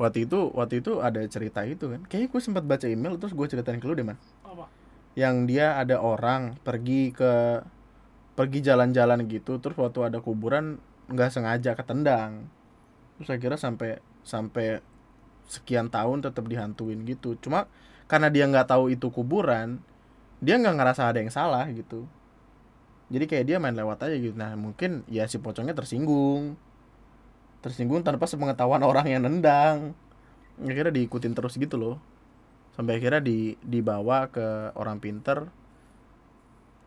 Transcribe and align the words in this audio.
Waktu 0.00 0.24
itu 0.24 0.48
waktu 0.56 0.80
itu 0.80 1.04
ada 1.04 1.20
cerita 1.28 1.60
itu 1.68 1.92
kan. 1.92 2.00
Kayaknya 2.08 2.32
gue 2.32 2.40
sempat 2.40 2.64
baca 2.64 2.88
email 2.88 3.20
terus 3.20 3.36
gue 3.36 3.44
ceritain 3.44 3.76
ke 3.76 3.84
lu 3.84 3.92
deh 3.92 4.08
man. 4.08 4.16
Apa? 4.40 4.72
Yang 5.20 5.52
dia 5.52 5.76
ada 5.76 6.00
orang 6.00 6.56
pergi 6.64 7.12
ke 7.12 7.60
pergi 8.40 8.64
jalan-jalan 8.64 9.28
gitu 9.28 9.60
terus 9.60 9.76
waktu 9.76 10.08
ada 10.08 10.24
kuburan 10.24 10.80
nggak 11.12 11.28
sengaja 11.28 11.76
ketendang. 11.76 12.48
Terus 13.20 13.28
saya 13.28 13.36
kira 13.36 13.60
sampai 13.60 14.00
sampai 14.24 14.80
sekian 15.44 15.92
tahun 15.92 16.24
tetap 16.24 16.48
dihantuin 16.48 17.04
gitu. 17.04 17.36
Cuma 17.36 17.68
karena 18.08 18.32
dia 18.32 18.48
nggak 18.48 18.72
tahu 18.72 18.88
itu 18.88 19.12
kuburan 19.12 19.84
dia 20.40 20.56
nggak 20.56 20.72
ngerasa 20.72 21.12
ada 21.12 21.20
yang 21.20 21.28
salah 21.28 21.68
gitu. 21.68 22.08
Jadi 23.12 23.28
kayak 23.28 23.44
dia 23.44 23.56
main 23.60 23.76
lewat 23.76 24.08
aja 24.08 24.16
gitu. 24.16 24.32
Nah 24.32 24.56
mungkin 24.56 25.04
ya 25.04 25.28
si 25.28 25.36
pocongnya 25.36 25.76
tersinggung. 25.76 26.56
Tersinggung 27.60 28.00
tanpa 28.00 28.24
sepengetahuan 28.24 28.80
orang 28.80 29.04
yang 29.04 29.28
nendang. 29.28 29.92
Akhirnya 30.56 30.96
diikutin 30.96 31.36
terus 31.36 31.60
gitu 31.60 31.76
loh. 31.76 32.00
Sampai 32.72 32.96
akhirnya 32.96 33.20
di 33.20 33.60
dibawa 33.60 34.32
ke 34.32 34.72
orang 34.80 34.96
pinter 34.96 35.52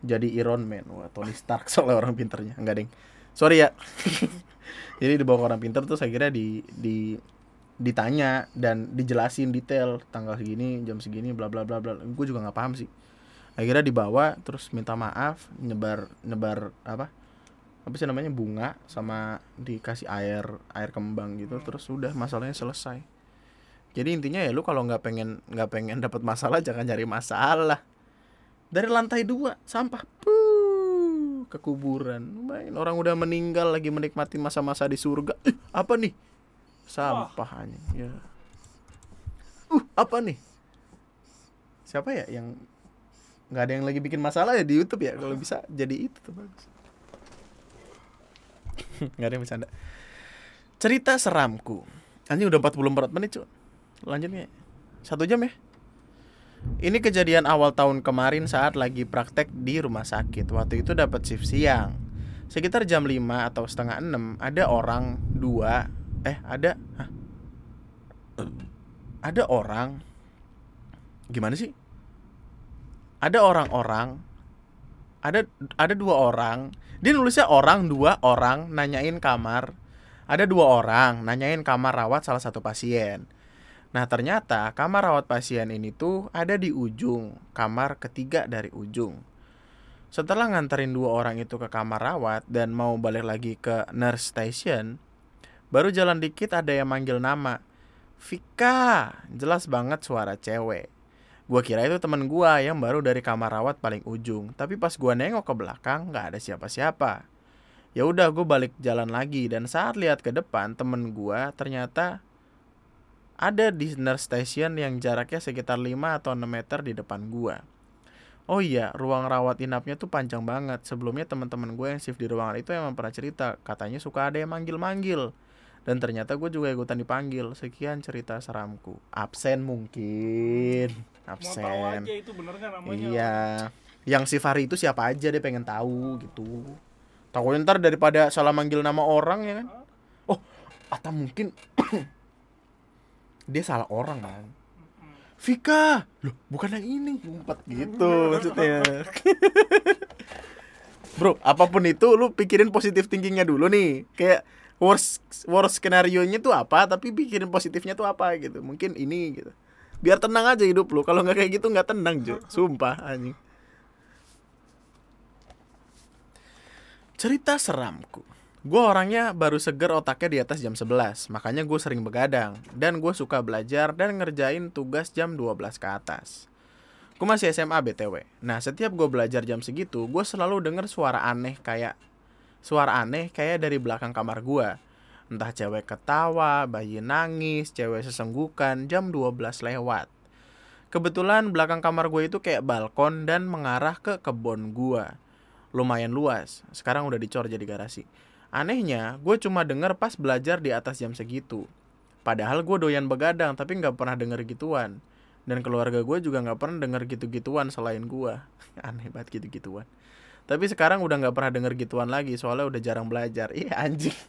jadi 0.04 0.28
Iron 0.36 0.68
Man. 0.68 0.84
Wah 0.92 1.08
Tony 1.08 1.32
Stark 1.32 1.66
soalnya 1.72 1.96
orang 1.96 2.12
pinternya. 2.12 2.54
Enggak 2.60 2.84
ding. 2.84 2.90
Sorry 3.34 3.64
ya. 3.64 3.72
Jadi 5.02 5.18
dibawa 5.18 5.42
ke 5.42 5.44
orang 5.50 5.60
pinter 5.60 5.82
terus 5.82 6.00
akhirnya 6.00 6.30
di 6.30 6.62
di 6.70 7.18
ditanya 7.74 8.46
dan 8.54 8.94
dijelasin 8.94 9.50
detail 9.50 9.98
tanggal 10.14 10.38
segini 10.38 10.86
jam 10.86 11.02
segini 11.02 11.34
bla 11.34 11.50
bla 11.50 11.66
bla 11.66 11.82
bla. 11.82 11.98
Gue 11.98 12.30
juga 12.30 12.46
nggak 12.46 12.54
paham 12.54 12.78
sih. 12.78 12.86
Akhirnya 13.58 13.82
dibawa 13.82 14.38
terus 14.46 14.70
minta 14.70 14.94
maaf 14.94 15.50
nyebar 15.58 16.06
nyebar 16.22 16.70
apa? 16.86 17.10
Apa 17.84 17.94
sih 17.98 18.06
namanya? 18.06 18.30
Bunga 18.30 18.78
sama 18.86 19.42
dikasih 19.58 20.06
air 20.06 20.46
air 20.70 20.90
kembang 20.94 21.42
gitu. 21.42 21.58
Terus 21.58 21.90
udah 21.90 22.14
masalahnya 22.14 22.54
selesai. 22.54 23.02
Jadi 23.94 24.10
intinya 24.14 24.42
ya 24.42 24.54
lu 24.54 24.62
kalau 24.62 24.86
nggak 24.86 25.02
pengen 25.02 25.42
nggak 25.50 25.70
pengen 25.74 25.98
dapat 25.98 26.22
masalah 26.22 26.62
jangan 26.62 26.86
cari 26.86 27.02
masalah 27.06 27.82
dari 28.68 28.88
lantai 28.88 29.24
dua 29.24 29.56
sampah. 29.64 30.02
Puh, 30.20 31.48
ke 31.48 31.58
kuburan 31.60 32.22
main 32.44 32.72
orang 32.76 32.96
udah 32.96 33.14
meninggal 33.16 33.72
lagi 33.72 33.88
menikmati 33.88 34.36
masa-masa 34.36 34.88
di 34.88 34.96
surga. 34.96 35.36
Eh, 35.44 35.56
apa 35.72 35.96
nih? 35.96 36.12
Sampah 36.84 37.50
anjing 37.64 37.84
ya. 37.96 38.12
Uh 39.72 39.84
apa 39.96 40.20
nih? 40.20 40.38
Siapa 41.84 42.12
ya 42.12 42.24
yang 42.28 42.56
nggak 43.52 43.64
ada 43.64 43.72
yang 43.76 43.84
lagi 43.84 44.00
bikin 44.00 44.20
masalah 44.20 44.56
ya 44.56 44.64
di 44.64 44.76
YouTube 44.78 45.04
ya? 45.04 45.16
Kalau 45.16 45.36
bisa 45.36 45.64
jadi 45.68 46.08
itu 46.08 46.18
tuh 46.20 46.32
bagus. 46.32 46.64
Nggak 49.18 49.28
ada 49.28 49.34
yang 49.34 49.44
bercanda. 49.46 49.68
Cerita 50.82 51.14
seramku. 51.18 51.86
Anjing 52.26 52.48
udah 52.50 52.58
44 52.58 53.14
menit 53.14 53.36
cuy 53.36 53.46
lanjutnya 54.04 54.46
satu 55.00 55.24
jam 55.24 55.40
ya 55.40 55.52
ini 56.84 57.00
kejadian 57.00 57.48
awal 57.48 57.72
tahun 57.72 58.04
kemarin 58.04 58.44
saat 58.44 58.76
lagi 58.76 59.08
praktek 59.08 59.48
di 59.52 59.80
rumah 59.80 60.04
sakit. 60.04 60.44
Waktu 60.52 60.84
itu 60.84 60.92
dapat 60.92 61.24
shift 61.24 61.48
siang. 61.48 61.96
Sekitar 62.52 62.84
jam 62.84 63.08
5 63.08 63.16
atau 63.48 63.64
setengah 63.64 63.98
6 64.04 64.36
ada 64.38 64.68
orang 64.68 65.16
dua 65.32 65.88
eh 66.24 66.38
ada 66.44 66.76
hah? 67.00 67.08
ada 69.24 69.42
orang 69.48 70.04
gimana 71.32 71.56
sih? 71.56 71.72
Ada 73.24 73.40
orang-orang 73.40 74.20
ada 75.24 75.48
ada 75.80 75.94
dua 75.96 76.28
orang. 76.28 76.76
Dia 77.00 77.16
nulisnya 77.16 77.48
orang 77.48 77.88
dua 77.88 78.20
orang 78.20 78.68
nanyain 78.68 79.16
kamar. 79.24 79.72
Ada 80.28 80.44
dua 80.44 80.84
orang 80.84 81.24
nanyain 81.24 81.64
kamar 81.64 81.96
rawat 81.96 82.28
salah 82.28 82.44
satu 82.44 82.60
pasien. 82.60 83.24
Nah 83.94 84.10
ternyata 84.10 84.74
kamar 84.74 85.06
rawat 85.06 85.30
pasien 85.30 85.70
ini 85.70 85.94
tuh 85.94 86.26
ada 86.34 86.58
di 86.58 86.74
ujung 86.74 87.38
kamar 87.54 88.02
ketiga 88.02 88.50
dari 88.50 88.66
ujung. 88.74 89.22
Setelah 90.10 90.50
nganterin 90.50 90.90
dua 90.90 91.14
orang 91.14 91.38
itu 91.38 91.54
ke 91.54 91.70
kamar 91.70 92.02
rawat 92.02 92.42
dan 92.50 92.74
mau 92.74 92.98
balik 92.98 93.22
lagi 93.22 93.54
ke 93.54 93.86
nurse 93.94 94.34
station, 94.34 94.98
baru 95.70 95.94
jalan 95.94 96.18
dikit 96.18 96.58
ada 96.58 96.74
yang 96.74 96.90
manggil 96.90 97.22
nama. 97.22 97.62
Vika, 98.18 99.14
jelas 99.30 99.70
banget 99.70 100.02
suara 100.02 100.34
cewek. 100.34 100.90
Gua 101.46 101.62
kira 101.62 101.86
itu 101.86 101.98
temen 102.02 102.26
gua 102.26 102.58
yang 102.58 102.78
baru 102.82 102.98
dari 102.98 103.22
kamar 103.22 103.52
rawat 103.52 103.78
paling 103.78 104.02
ujung, 104.06 104.50
tapi 104.58 104.74
pas 104.74 104.94
gua 104.98 105.14
nengok 105.14 105.46
ke 105.46 105.54
belakang 105.54 106.10
nggak 106.10 106.34
ada 106.34 106.38
siapa-siapa. 106.42 107.26
Ya 107.94 108.02
udah 108.02 108.26
gue 108.34 108.42
balik 108.42 108.74
jalan 108.82 109.06
lagi 109.06 109.46
dan 109.46 109.70
saat 109.70 109.94
lihat 109.94 110.18
ke 110.18 110.34
depan 110.34 110.74
temen 110.74 111.14
gua 111.14 111.54
ternyata 111.54 112.18
ada 113.34 113.74
di 113.74 113.94
nurse 113.98 114.30
station 114.30 114.78
yang 114.78 115.02
jaraknya 115.02 115.42
sekitar 115.42 115.78
5 115.78 115.90
atau 116.22 116.32
6 116.34 116.46
meter 116.46 116.78
di 116.86 116.92
depan 116.94 117.30
gua. 117.30 117.62
Oh 118.44 118.60
iya, 118.60 118.92
ruang 118.92 119.24
rawat 119.24 119.56
inapnya 119.64 119.96
tuh 119.96 120.12
panjang 120.12 120.44
banget. 120.44 120.84
Sebelumnya 120.84 121.24
teman-teman 121.24 121.72
gue 121.80 121.96
yang 121.96 122.00
shift 122.00 122.20
di 122.20 122.28
ruangan 122.28 122.60
itu 122.60 122.76
emang 122.76 122.92
pernah 122.92 123.08
cerita, 123.08 123.56
katanya 123.64 123.96
suka 123.96 124.28
ada 124.28 124.36
yang 124.36 124.52
manggil-manggil. 124.52 125.32
Dan 125.84 125.96
ternyata 125.96 126.36
gue 126.36 126.52
juga 126.52 126.68
ikutan 126.68 127.00
dipanggil. 127.00 127.56
Sekian 127.56 128.04
cerita 128.04 128.40
seramku. 128.40 129.00
Absen 129.12 129.64
mungkin. 129.64 130.92
mau 131.24 131.36
tahu 131.40 131.80
Absen. 131.88 132.04
aja 132.04 132.12
itu 132.12 132.30
bener 132.36 132.54
kan 132.60 132.70
namanya 132.80 133.08
Iya. 133.08 133.36
Yang 134.04 134.24
si 134.28 134.36
Fahri 134.36 134.68
itu 134.68 134.76
siapa 134.76 135.08
aja 135.08 135.32
dia 135.32 135.40
pengen 135.40 135.64
tahu 135.64 136.20
gitu. 136.20 136.68
Takutnya 137.32 137.64
ntar 137.64 137.80
daripada 137.80 138.28
salah 138.28 138.52
manggil 138.52 138.84
nama 138.84 139.00
orang 139.00 139.40
ya 139.44 139.54
kan. 139.64 139.66
Oh, 140.28 140.40
atau 140.92 141.12
mungkin 141.12 141.52
dia 143.44 143.62
salah 143.64 143.88
orang 143.92 144.20
kan. 144.20 144.44
Vika, 145.44 146.08
loh 146.24 146.32
bukan 146.48 146.80
yang 146.80 146.86
ini 146.88 147.20
ngumpet 147.20 147.58
gitu 147.68 148.32
maksudnya. 148.32 148.80
Bro, 151.20 151.38
apa 151.44 151.68
pun 151.68 151.84
itu 151.86 152.16
lu 152.16 152.32
pikirin 152.32 152.72
positif 152.72 153.06
thinkingnya 153.06 153.44
dulu 153.44 153.68
nih. 153.68 154.08
Kayak 154.16 154.42
worst 154.82 155.20
worst 155.46 155.78
skenario 155.78 156.24
nya 156.24 156.40
tuh 156.40 156.56
apa, 156.56 156.88
tapi 156.88 157.12
pikirin 157.12 157.52
positifnya 157.52 157.92
tuh 157.92 158.08
apa 158.08 158.34
gitu. 158.40 158.64
Mungkin 158.64 158.96
ini 158.96 159.36
gitu. 159.36 159.52
Biar 160.02 160.18
tenang 160.18 160.56
aja 160.56 160.64
hidup 160.64 160.90
lu. 160.90 161.04
Kalau 161.06 161.22
nggak 161.22 161.38
kayak 161.38 161.50
gitu 161.60 161.70
nggak 161.70 161.92
tenang, 161.92 162.24
Jo. 162.24 162.40
Sumpah 162.52 163.04
anjing. 163.04 163.36
Cerita 167.14 167.60
seramku. 167.60 168.33
Gue 168.64 168.80
orangnya 168.80 169.36
baru 169.36 169.60
seger 169.60 169.92
otaknya 169.92 170.28
di 170.32 170.38
atas 170.40 170.64
jam 170.64 170.72
11, 170.72 171.28
makanya 171.28 171.68
gue 171.68 171.76
sering 171.76 172.00
begadang. 172.00 172.56
Dan 172.72 172.96
gue 172.96 173.12
suka 173.12 173.44
belajar 173.44 173.92
dan 173.92 174.16
ngerjain 174.16 174.72
tugas 174.72 175.12
jam 175.12 175.36
12 175.36 175.76
ke 175.76 175.84
atas. 175.84 176.48
Gue 177.20 177.28
masih 177.28 177.52
SMA 177.52 177.76
BTW. 177.76 178.24
Nah, 178.40 178.64
setiap 178.64 178.96
gue 178.96 179.04
belajar 179.04 179.44
jam 179.44 179.60
segitu, 179.60 180.08
gue 180.08 180.24
selalu 180.24 180.64
denger 180.64 180.88
suara 180.88 181.28
aneh 181.28 181.60
kayak 181.60 181.92
suara 182.64 183.04
aneh 183.04 183.28
kayak 183.36 183.60
dari 183.60 183.76
belakang 183.76 184.16
kamar 184.16 184.40
gue. 184.40 184.80
Entah 185.28 185.52
cewek 185.52 185.84
ketawa, 185.84 186.64
bayi 186.64 187.04
nangis, 187.04 187.68
cewek 187.68 188.00
sesenggukan, 188.00 188.88
jam 188.88 189.12
12 189.12 189.60
lewat. 189.60 190.08
Kebetulan 190.88 191.52
belakang 191.52 191.84
kamar 191.84 192.08
gue 192.08 192.32
itu 192.32 192.40
kayak 192.40 192.64
balkon 192.64 193.28
dan 193.28 193.44
mengarah 193.44 194.00
ke 194.00 194.24
kebun 194.24 194.72
gue. 194.72 195.04
Lumayan 195.76 196.16
luas, 196.16 196.64
sekarang 196.72 197.04
udah 197.04 197.20
dicor 197.20 197.44
jadi 197.44 197.68
garasi. 197.68 198.08
Anehnya, 198.54 199.18
gue 199.18 199.34
cuma 199.42 199.66
denger 199.66 199.98
pas 199.98 200.14
belajar 200.14 200.62
di 200.62 200.70
atas 200.70 201.02
jam 201.02 201.10
segitu. 201.10 201.66
Padahal 202.22 202.62
gue 202.62 202.78
doyan 202.78 203.10
begadang 203.10 203.58
tapi 203.58 203.74
gak 203.82 203.98
pernah 203.98 204.14
denger 204.14 204.46
gituan. 204.46 205.02
Dan 205.42 205.58
keluarga 205.58 206.06
gue 206.06 206.18
juga 206.22 206.38
gak 206.38 206.62
pernah 206.62 206.78
denger 206.78 207.02
gitu-gituan 207.10 207.74
selain 207.74 208.06
gue. 208.06 208.38
Aneh 208.86 209.10
banget 209.10 209.42
gitu-gituan. 209.42 209.82
Tapi 210.46 210.70
sekarang 210.70 211.02
udah 211.02 211.26
gak 211.26 211.34
pernah 211.34 211.50
denger 211.50 211.74
gituan 211.74 212.06
lagi 212.06 212.38
soalnya 212.38 212.70
udah 212.70 212.78
jarang 212.78 213.10
belajar. 213.10 213.50
Iya 213.50 213.74
anjing. 213.74 214.14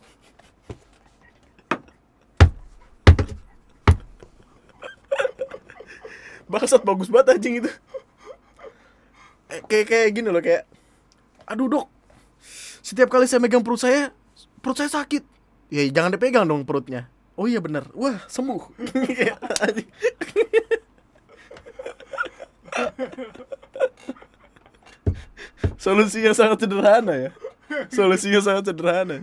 Bangsat 6.50 6.82
bagus 6.82 7.14
banget 7.14 7.38
anjing 7.38 7.62
itu. 7.62 7.70
Eh, 9.54 9.62
kayak 9.70 9.86
kayak 9.86 10.18
gini 10.18 10.34
loh 10.34 10.42
kayak 10.42 10.66
aduh 11.46 11.70
dok 11.70 11.94
setiap 12.86 13.10
kali 13.10 13.26
saya 13.26 13.42
megang 13.42 13.66
perut 13.66 13.82
saya 13.82 14.14
perut 14.66 14.82
saya 14.82 14.90
sakit. 14.90 15.22
Ya 15.70 15.86
jangan 15.94 16.18
dipegang 16.18 16.50
dong 16.50 16.66
perutnya. 16.66 17.06
Oh 17.38 17.46
iya 17.46 17.62
bener. 17.62 17.86
Wah 17.94 18.18
sembuh. 18.26 18.74
Solusinya 25.78 26.34
sangat 26.34 26.66
sederhana 26.66 27.14
ya. 27.14 27.32
Solusinya 27.94 28.42
sangat 28.42 28.74
sederhana. 28.74 29.22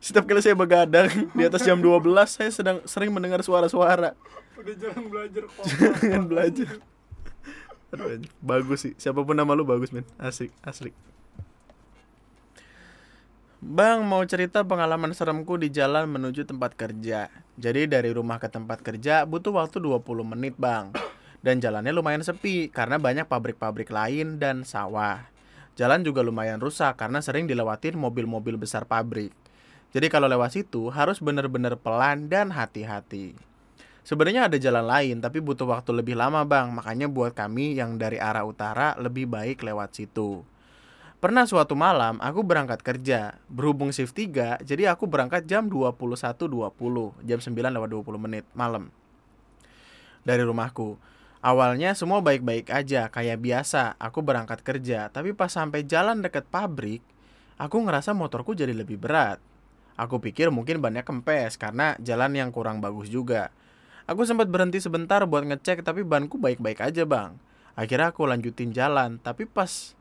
Setiap 0.00 0.24
kali 0.24 0.40
saya 0.40 0.56
begadang 0.56 1.08
di 1.36 1.44
atas 1.44 1.60
jam 1.60 1.76
12 1.76 2.00
saya 2.24 2.48
sedang 2.48 2.80
sering 2.88 3.12
mendengar 3.12 3.44
suara-suara. 3.44 4.16
Udah 4.56 4.74
jarang 4.80 5.12
belajar 5.12 5.44
kok. 5.44 5.64
Jangan 6.00 6.24
belajar. 6.24 6.80
Aduh, 7.92 8.24
bagus 8.40 8.88
sih. 8.88 8.92
Siapa 8.96 9.20
pun 9.20 9.36
nama 9.36 9.52
lu 9.52 9.62
bagus, 9.62 9.92
men. 9.92 10.08
Asik, 10.16 10.50
asli. 10.64 10.90
Bang, 13.64 14.04
mau 14.04 14.20
cerita 14.28 14.60
pengalaman 14.60 15.16
seremku 15.16 15.56
di 15.56 15.72
jalan 15.72 16.04
menuju 16.04 16.44
tempat 16.44 16.76
kerja. 16.76 17.32
Jadi 17.56 17.88
dari 17.88 18.12
rumah 18.12 18.36
ke 18.36 18.52
tempat 18.52 18.84
kerja 18.84 19.24
butuh 19.24 19.56
waktu 19.56 19.80
20 19.80 20.04
menit, 20.20 20.52
Bang. 20.60 20.92
Dan 21.40 21.64
jalannya 21.64 21.96
lumayan 21.96 22.20
sepi 22.20 22.68
karena 22.68 23.00
banyak 23.00 23.24
pabrik-pabrik 23.24 23.88
lain 23.88 24.36
dan 24.36 24.68
sawah. 24.68 25.32
Jalan 25.80 26.04
juga 26.04 26.20
lumayan 26.20 26.60
rusak 26.60 27.00
karena 27.00 27.24
sering 27.24 27.48
dilewatin 27.48 27.96
mobil-mobil 27.96 28.60
besar 28.60 28.84
pabrik. 28.84 29.32
Jadi 29.96 30.12
kalau 30.12 30.28
lewat 30.28 30.60
situ 30.60 30.92
harus 30.92 31.24
bener-bener 31.24 31.80
pelan 31.80 32.28
dan 32.28 32.52
hati-hati. 32.52 33.32
Sebenarnya 34.04 34.52
ada 34.52 34.60
jalan 34.60 34.84
lain, 34.84 35.24
tapi 35.24 35.40
butuh 35.40 35.64
waktu 35.64 36.04
lebih 36.04 36.20
lama, 36.20 36.44
Bang. 36.44 36.68
Makanya 36.76 37.08
buat 37.08 37.32
kami 37.32 37.80
yang 37.80 37.96
dari 37.96 38.20
arah 38.20 38.44
utara 38.44 38.92
lebih 39.00 39.24
baik 39.24 39.64
lewat 39.64 39.96
situ. 39.96 40.44
Pernah 41.24 41.48
suatu 41.48 41.72
malam 41.72 42.20
aku 42.20 42.44
berangkat 42.44 42.84
kerja, 42.84 43.40
berhubung 43.48 43.88
shift 43.96 44.12
3, 44.12 44.60
jadi 44.60 44.92
aku 44.92 45.08
berangkat 45.08 45.48
jam 45.48 45.72
21.20, 45.72 46.52
jam 47.24 47.38
9 47.40 47.48
lewat 47.48 47.88
20 47.88 48.20
menit 48.20 48.44
malam. 48.52 48.92
Dari 50.20 50.44
rumahku. 50.44 51.00
Awalnya 51.40 51.96
semua 51.96 52.20
baik-baik 52.20 52.68
aja, 52.68 53.08
kayak 53.08 53.40
biasa, 53.40 53.96
aku 53.96 54.20
berangkat 54.20 54.60
kerja, 54.60 55.08
tapi 55.08 55.32
pas 55.32 55.48
sampai 55.48 55.88
jalan 55.88 56.20
deket 56.20 56.44
pabrik, 56.44 57.00
aku 57.56 57.80
ngerasa 57.80 58.12
motorku 58.12 58.52
jadi 58.52 58.76
lebih 58.76 59.00
berat. 59.00 59.40
Aku 59.96 60.20
pikir 60.20 60.52
mungkin 60.52 60.84
bannya 60.84 61.08
kempes 61.08 61.56
karena 61.56 61.96
jalan 62.04 62.36
yang 62.36 62.52
kurang 62.52 62.84
bagus 62.84 63.08
juga. 63.08 63.48
Aku 64.04 64.28
sempat 64.28 64.52
berhenti 64.52 64.76
sebentar 64.76 65.24
buat 65.24 65.48
ngecek 65.48 65.88
tapi 65.88 66.04
banku 66.04 66.36
baik-baik 66.36 66.84
aja 66.84 67.08
bang. 67.08 67.32
Akhirnya 67.80 68.12
aku 68.12 68.28
lanjutin 68.28 68.76
jalan 68.76 69.16
tapi 69.24 69.48
pas 69.48 69.96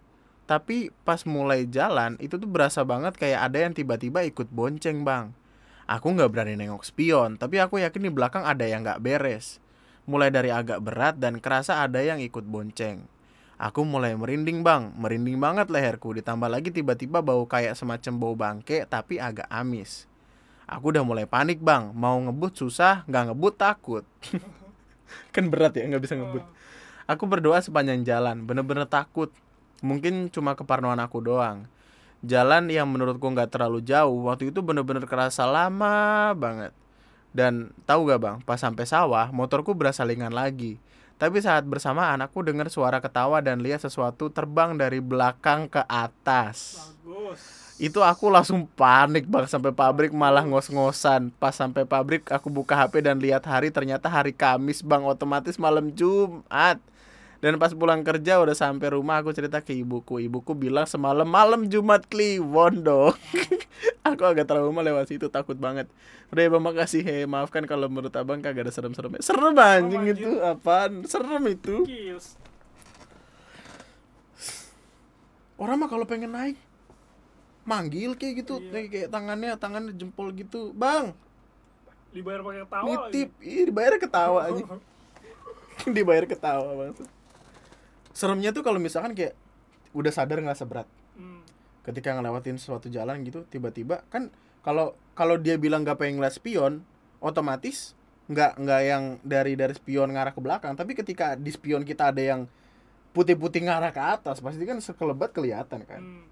tapi 0.54 0.94
pas 1.02 1.26
mulai 1.26 1.66
jalan 1.66 2.14
itu 2.22 2.38
tuh 2.38 2.46
berasa 2.46 2.86
banget 2.86 3.18
kayak 3.18 3.50
ada 3.50 3.66
yang 3.66 3.74
tiba-tiba 3.74 4.22
ikut 4.22 4.54
bonceng 4.54 5.02
bang. 5.02 5.34
Aku 5.90 6.14
nggak 6.14 6.30
berani 6.30 6.54
nengok 6.54 6.86
spion 6.86 7.42
tapi 7.42 7.58
aku 7.58 7.82
yakin 7.82 8.06
di 8.06 8.12
belakang 8.14 8.46
ada 8.46 8.62
yang 8.62 8.86
nggak 8.86 9.02
beres. 9.02 9.58
Mulai 10.06 10.30
dari 10.30 10.54
agak 10.54 10.86
berat 10.86 11.18
dan 11.18 11.42
kerasa 11.42 11.82
ada 11.82 12.06
yang 12.06 12.22
ikut 12.22 12.46
bonceng. 12.46 13.10
Aku 13.58 13.82
mulai 13.82 14.14
merinding 14.14 14.62
bang, 14.62 14.94
merinding 14.94 15.42
banget 15.42 15.74
leherku 15.74 16.14
ditambah 16.14 16.54
lagi 16.54 16.70
tiba-tiba 16.70 17.26
bau 17.26 17.50
kayak 17.50 17.74
semacam 17.74 18.14
bau 18.22 18.36
bangke 18.38 18.86
tapi 18.86 19.18
agak 19.18 19.50
amis. 19.50 20.06
Aku 20.70 20.94
udah 20.94 21.02
mulai 21.02 21.26
panik 21.26 21.66
bang, 21.66 21.90
mau 21.98 22.22
ngebut 22.22 22.62
susah, 22.62 23.02
nggak 23.10 23.34
ngebut 23.34 23.56
takut. 23.58 24.06
kan 25.34 25.50
berat 25.50 25.74
ya, 25.82 25.90
nggak 25.90 26.04
bisa 26.06 26.14
ngebut. 26.14 26.46
Aku 27.10 27.26
berdoa 27.26 27.58
sepanjang 27.58 28.06
jalan, 28.06 28.46
bener-bener 28.46 28.86
takut. 28.86 29.34
Mungkin 29.84 30.32
cuma 30.32 30.56
keparnoan 30.56 31.04
aku 31.04 31.20
doang. 31.20 31.68
Jalan 32.24 32.72
yang 32.72 32.88
menurutku 32.88 33.28
nggak 33.28 33.52
terlalu 33.52 33.84
jauh, 33.84 34.32
waktu 34.32 34.56
itu 34.56 34.64
bener-bener 34.64 35.04
kerasa 35.04 35.44
lama 35.44 36.32
banget. 36.32 36.72
Dan 37.36 37.76
tahu 37.84 38.08
gak 38.08 38.22
bang, 38.22 38.38
pas 38.46 38.62
sampai 38.62 38.88
sawah, 38.88 39.28
motorku 39.34 39.76
berasa 39.76 40.08
lingan 40.08 40.32
lagi. 40.32 40.80
Tapi 41.20 41.44
saat 41.44 41.68
bersamaan 41.68 42.24
aku 42.24 42.46
dengar 42.46 42.72
suara 42.72 43.04
ketawa 43.04 43.44
dan 43.44 43.60
lihat 43.60 43.84
sesuatu 43.84 44.32
terbang 44.32 44.80
dari 44.80 45.04
belakang 45.04 45.68
ke 45.68 45.84
atas 45.86 46.80
bagus 47.04 47.64
itu 47.82 48.00
aku 48.06 48.30
langsung 48.30 48.70
panik 48.78 49.26
bang 49.26 49.50
sampai 49.50 49.74
pabrik 49.74 50.14
malah 50.14 50.46
ngos-ngosan 50.46 51.34
pas 51.42 51.58
sampai 51.58 51.90
pabrik 51.90 52.30
aku 52.30 52.54
buka 52.54 52.78
HP 52.78 53.02
dan 53.02 53.18
lihat 53.18 53.42
hari 53.50 53.74
ternyata 53.74 54.06
hari 54.06 54.30
Kamis 54.30 54.86
bang 54.86 55.02
otomatis 55.02 55.58
malam 55.58 55.90
Jumat 55.90 56.78
dan 57.44 57.60
pas 57.60 57.76
pulang 57.76 58.00
kerja 58.08 58.40
udah 58.40 58.56
sampai 58.56 58.96
rumah 58.96 59.20
aku 59.20 59.36
cerita 59.36 59.60
ke 59.60 59.76
ibuku. 59.76 60.24
Ibuku 60.32 60.56
bilang 60.56 60.88
semalam 60.88 61.28
malam 61.28 61.68
Jumat 61.68 62.08
Kliwon 62.08 62.88
dong. 62.88 63.20
Aku 64.08 64.24
agak 64.24 64.48
trauma 64.48 64.80
lewat 64.80 65.12
situ 65.12 65.28
takut 65.28 65.60
banget. 65.60 65.92
Udah 66.32 66.40
ya 66.40 66.48
bang 66.48 66.64
makasih. 66.64 67.04
He 67.04 67.28
maafkan 67.28 67.68
kalau 67.68 67.92
menurut 67.92 68.16
abang 68.16 68.40
kagak 68.40 68.64
ada 68.64 68.72
serem-seremnya. 68.72 69.20
Serem 69.20 69.60
anjing 69.60 70.08
anjir. 70.08 70.24
itu. 70.24 70.32
Apaan? 70.40 71.04
Serem 71.04 71.44
itu. 71.52 71.84
Orang 75.60 75.84
mah 75.84 75.92
kalau 75.92 76.08
pengen 76.08 76.32
naik 76.32 76.56
manggil 77.68 78.16
kayak 78.16 78.48
gitu. 78.48 78.64
Iya. 78.64 78.72
kayak, 78.72 78.88
kayak 78.88 79.08
tangannya 79.12 79.52
tangannya 79.60 79.92
jempol 80.00 80.32
gitu. 80.32 80.72
Bang! 80.72 81.12
Dibayar 82.16 82.40
pakai 82.40 82.64
tawa 82.72 82.86
nitip. 82.88 83.30
ih 83.44 83.68
dibayar 83.68 83.94
ketawa 83.98 84.40
aja 84.46 84.64
dibayar 85.98 86.30
ketawa 86.30 86.70
bang 86.78 86.94
seremnya 88.14 88.54
tuh 88.54 88.62
kalau 88.62 88.78
misalkan 88.78 89.18
kayak 89.18 89.36
udah 89.98 90.12
sadar 90.14 90.40
nggak 90.40 90.58
seberat. 90.58 90.88
Hmm. 91.14 91.46
ketika 91.84 92.16
ngelewatin 92.16 92.56
suatu 92.58 92.88
jalan 92.88 93.22
gitu 93.28 93.44
tiba-tiba 93.52 94.08
kan 94.08 94.32
kalau 94.64 94.96
kalau 95.14 95.36
dia 95.36 95.60
bilang 95.60 95.84
nggak 95.84 96.00
pengen 96.00 96.18
ngeliat 96.18 96.40
spion 96.40 96.82
otomatis 97.20 97.92
nggak 98.32 98.56
nggak 98.56 98.82
yang 98.88 99.04
dari 99.22 99.54
dari 99.60 99.76
spion 99.76 100.16
ngarah 100.16 100.32
ke 100.32 100.40
belakang. 100.40 100.74
Tapi 100.80 100.96
ketika 100.96 101.36
di 101.36 101.52
spion 101.52 101.84
kita 101.84 102.16
ada 102.16 102.24
yang 102.24 102.42
putih-putih 103.12 103.68
ngarah 103.68 103.92
ke 103.92 104.02
atas 104.02 104.40
pasti 104.40 104.64
kan 104.64 104.80
sekelebat 104.80 105.36
kelihatan 105.36 105.84
kan. 105.84 106.02
Hmm. 106.02 106.26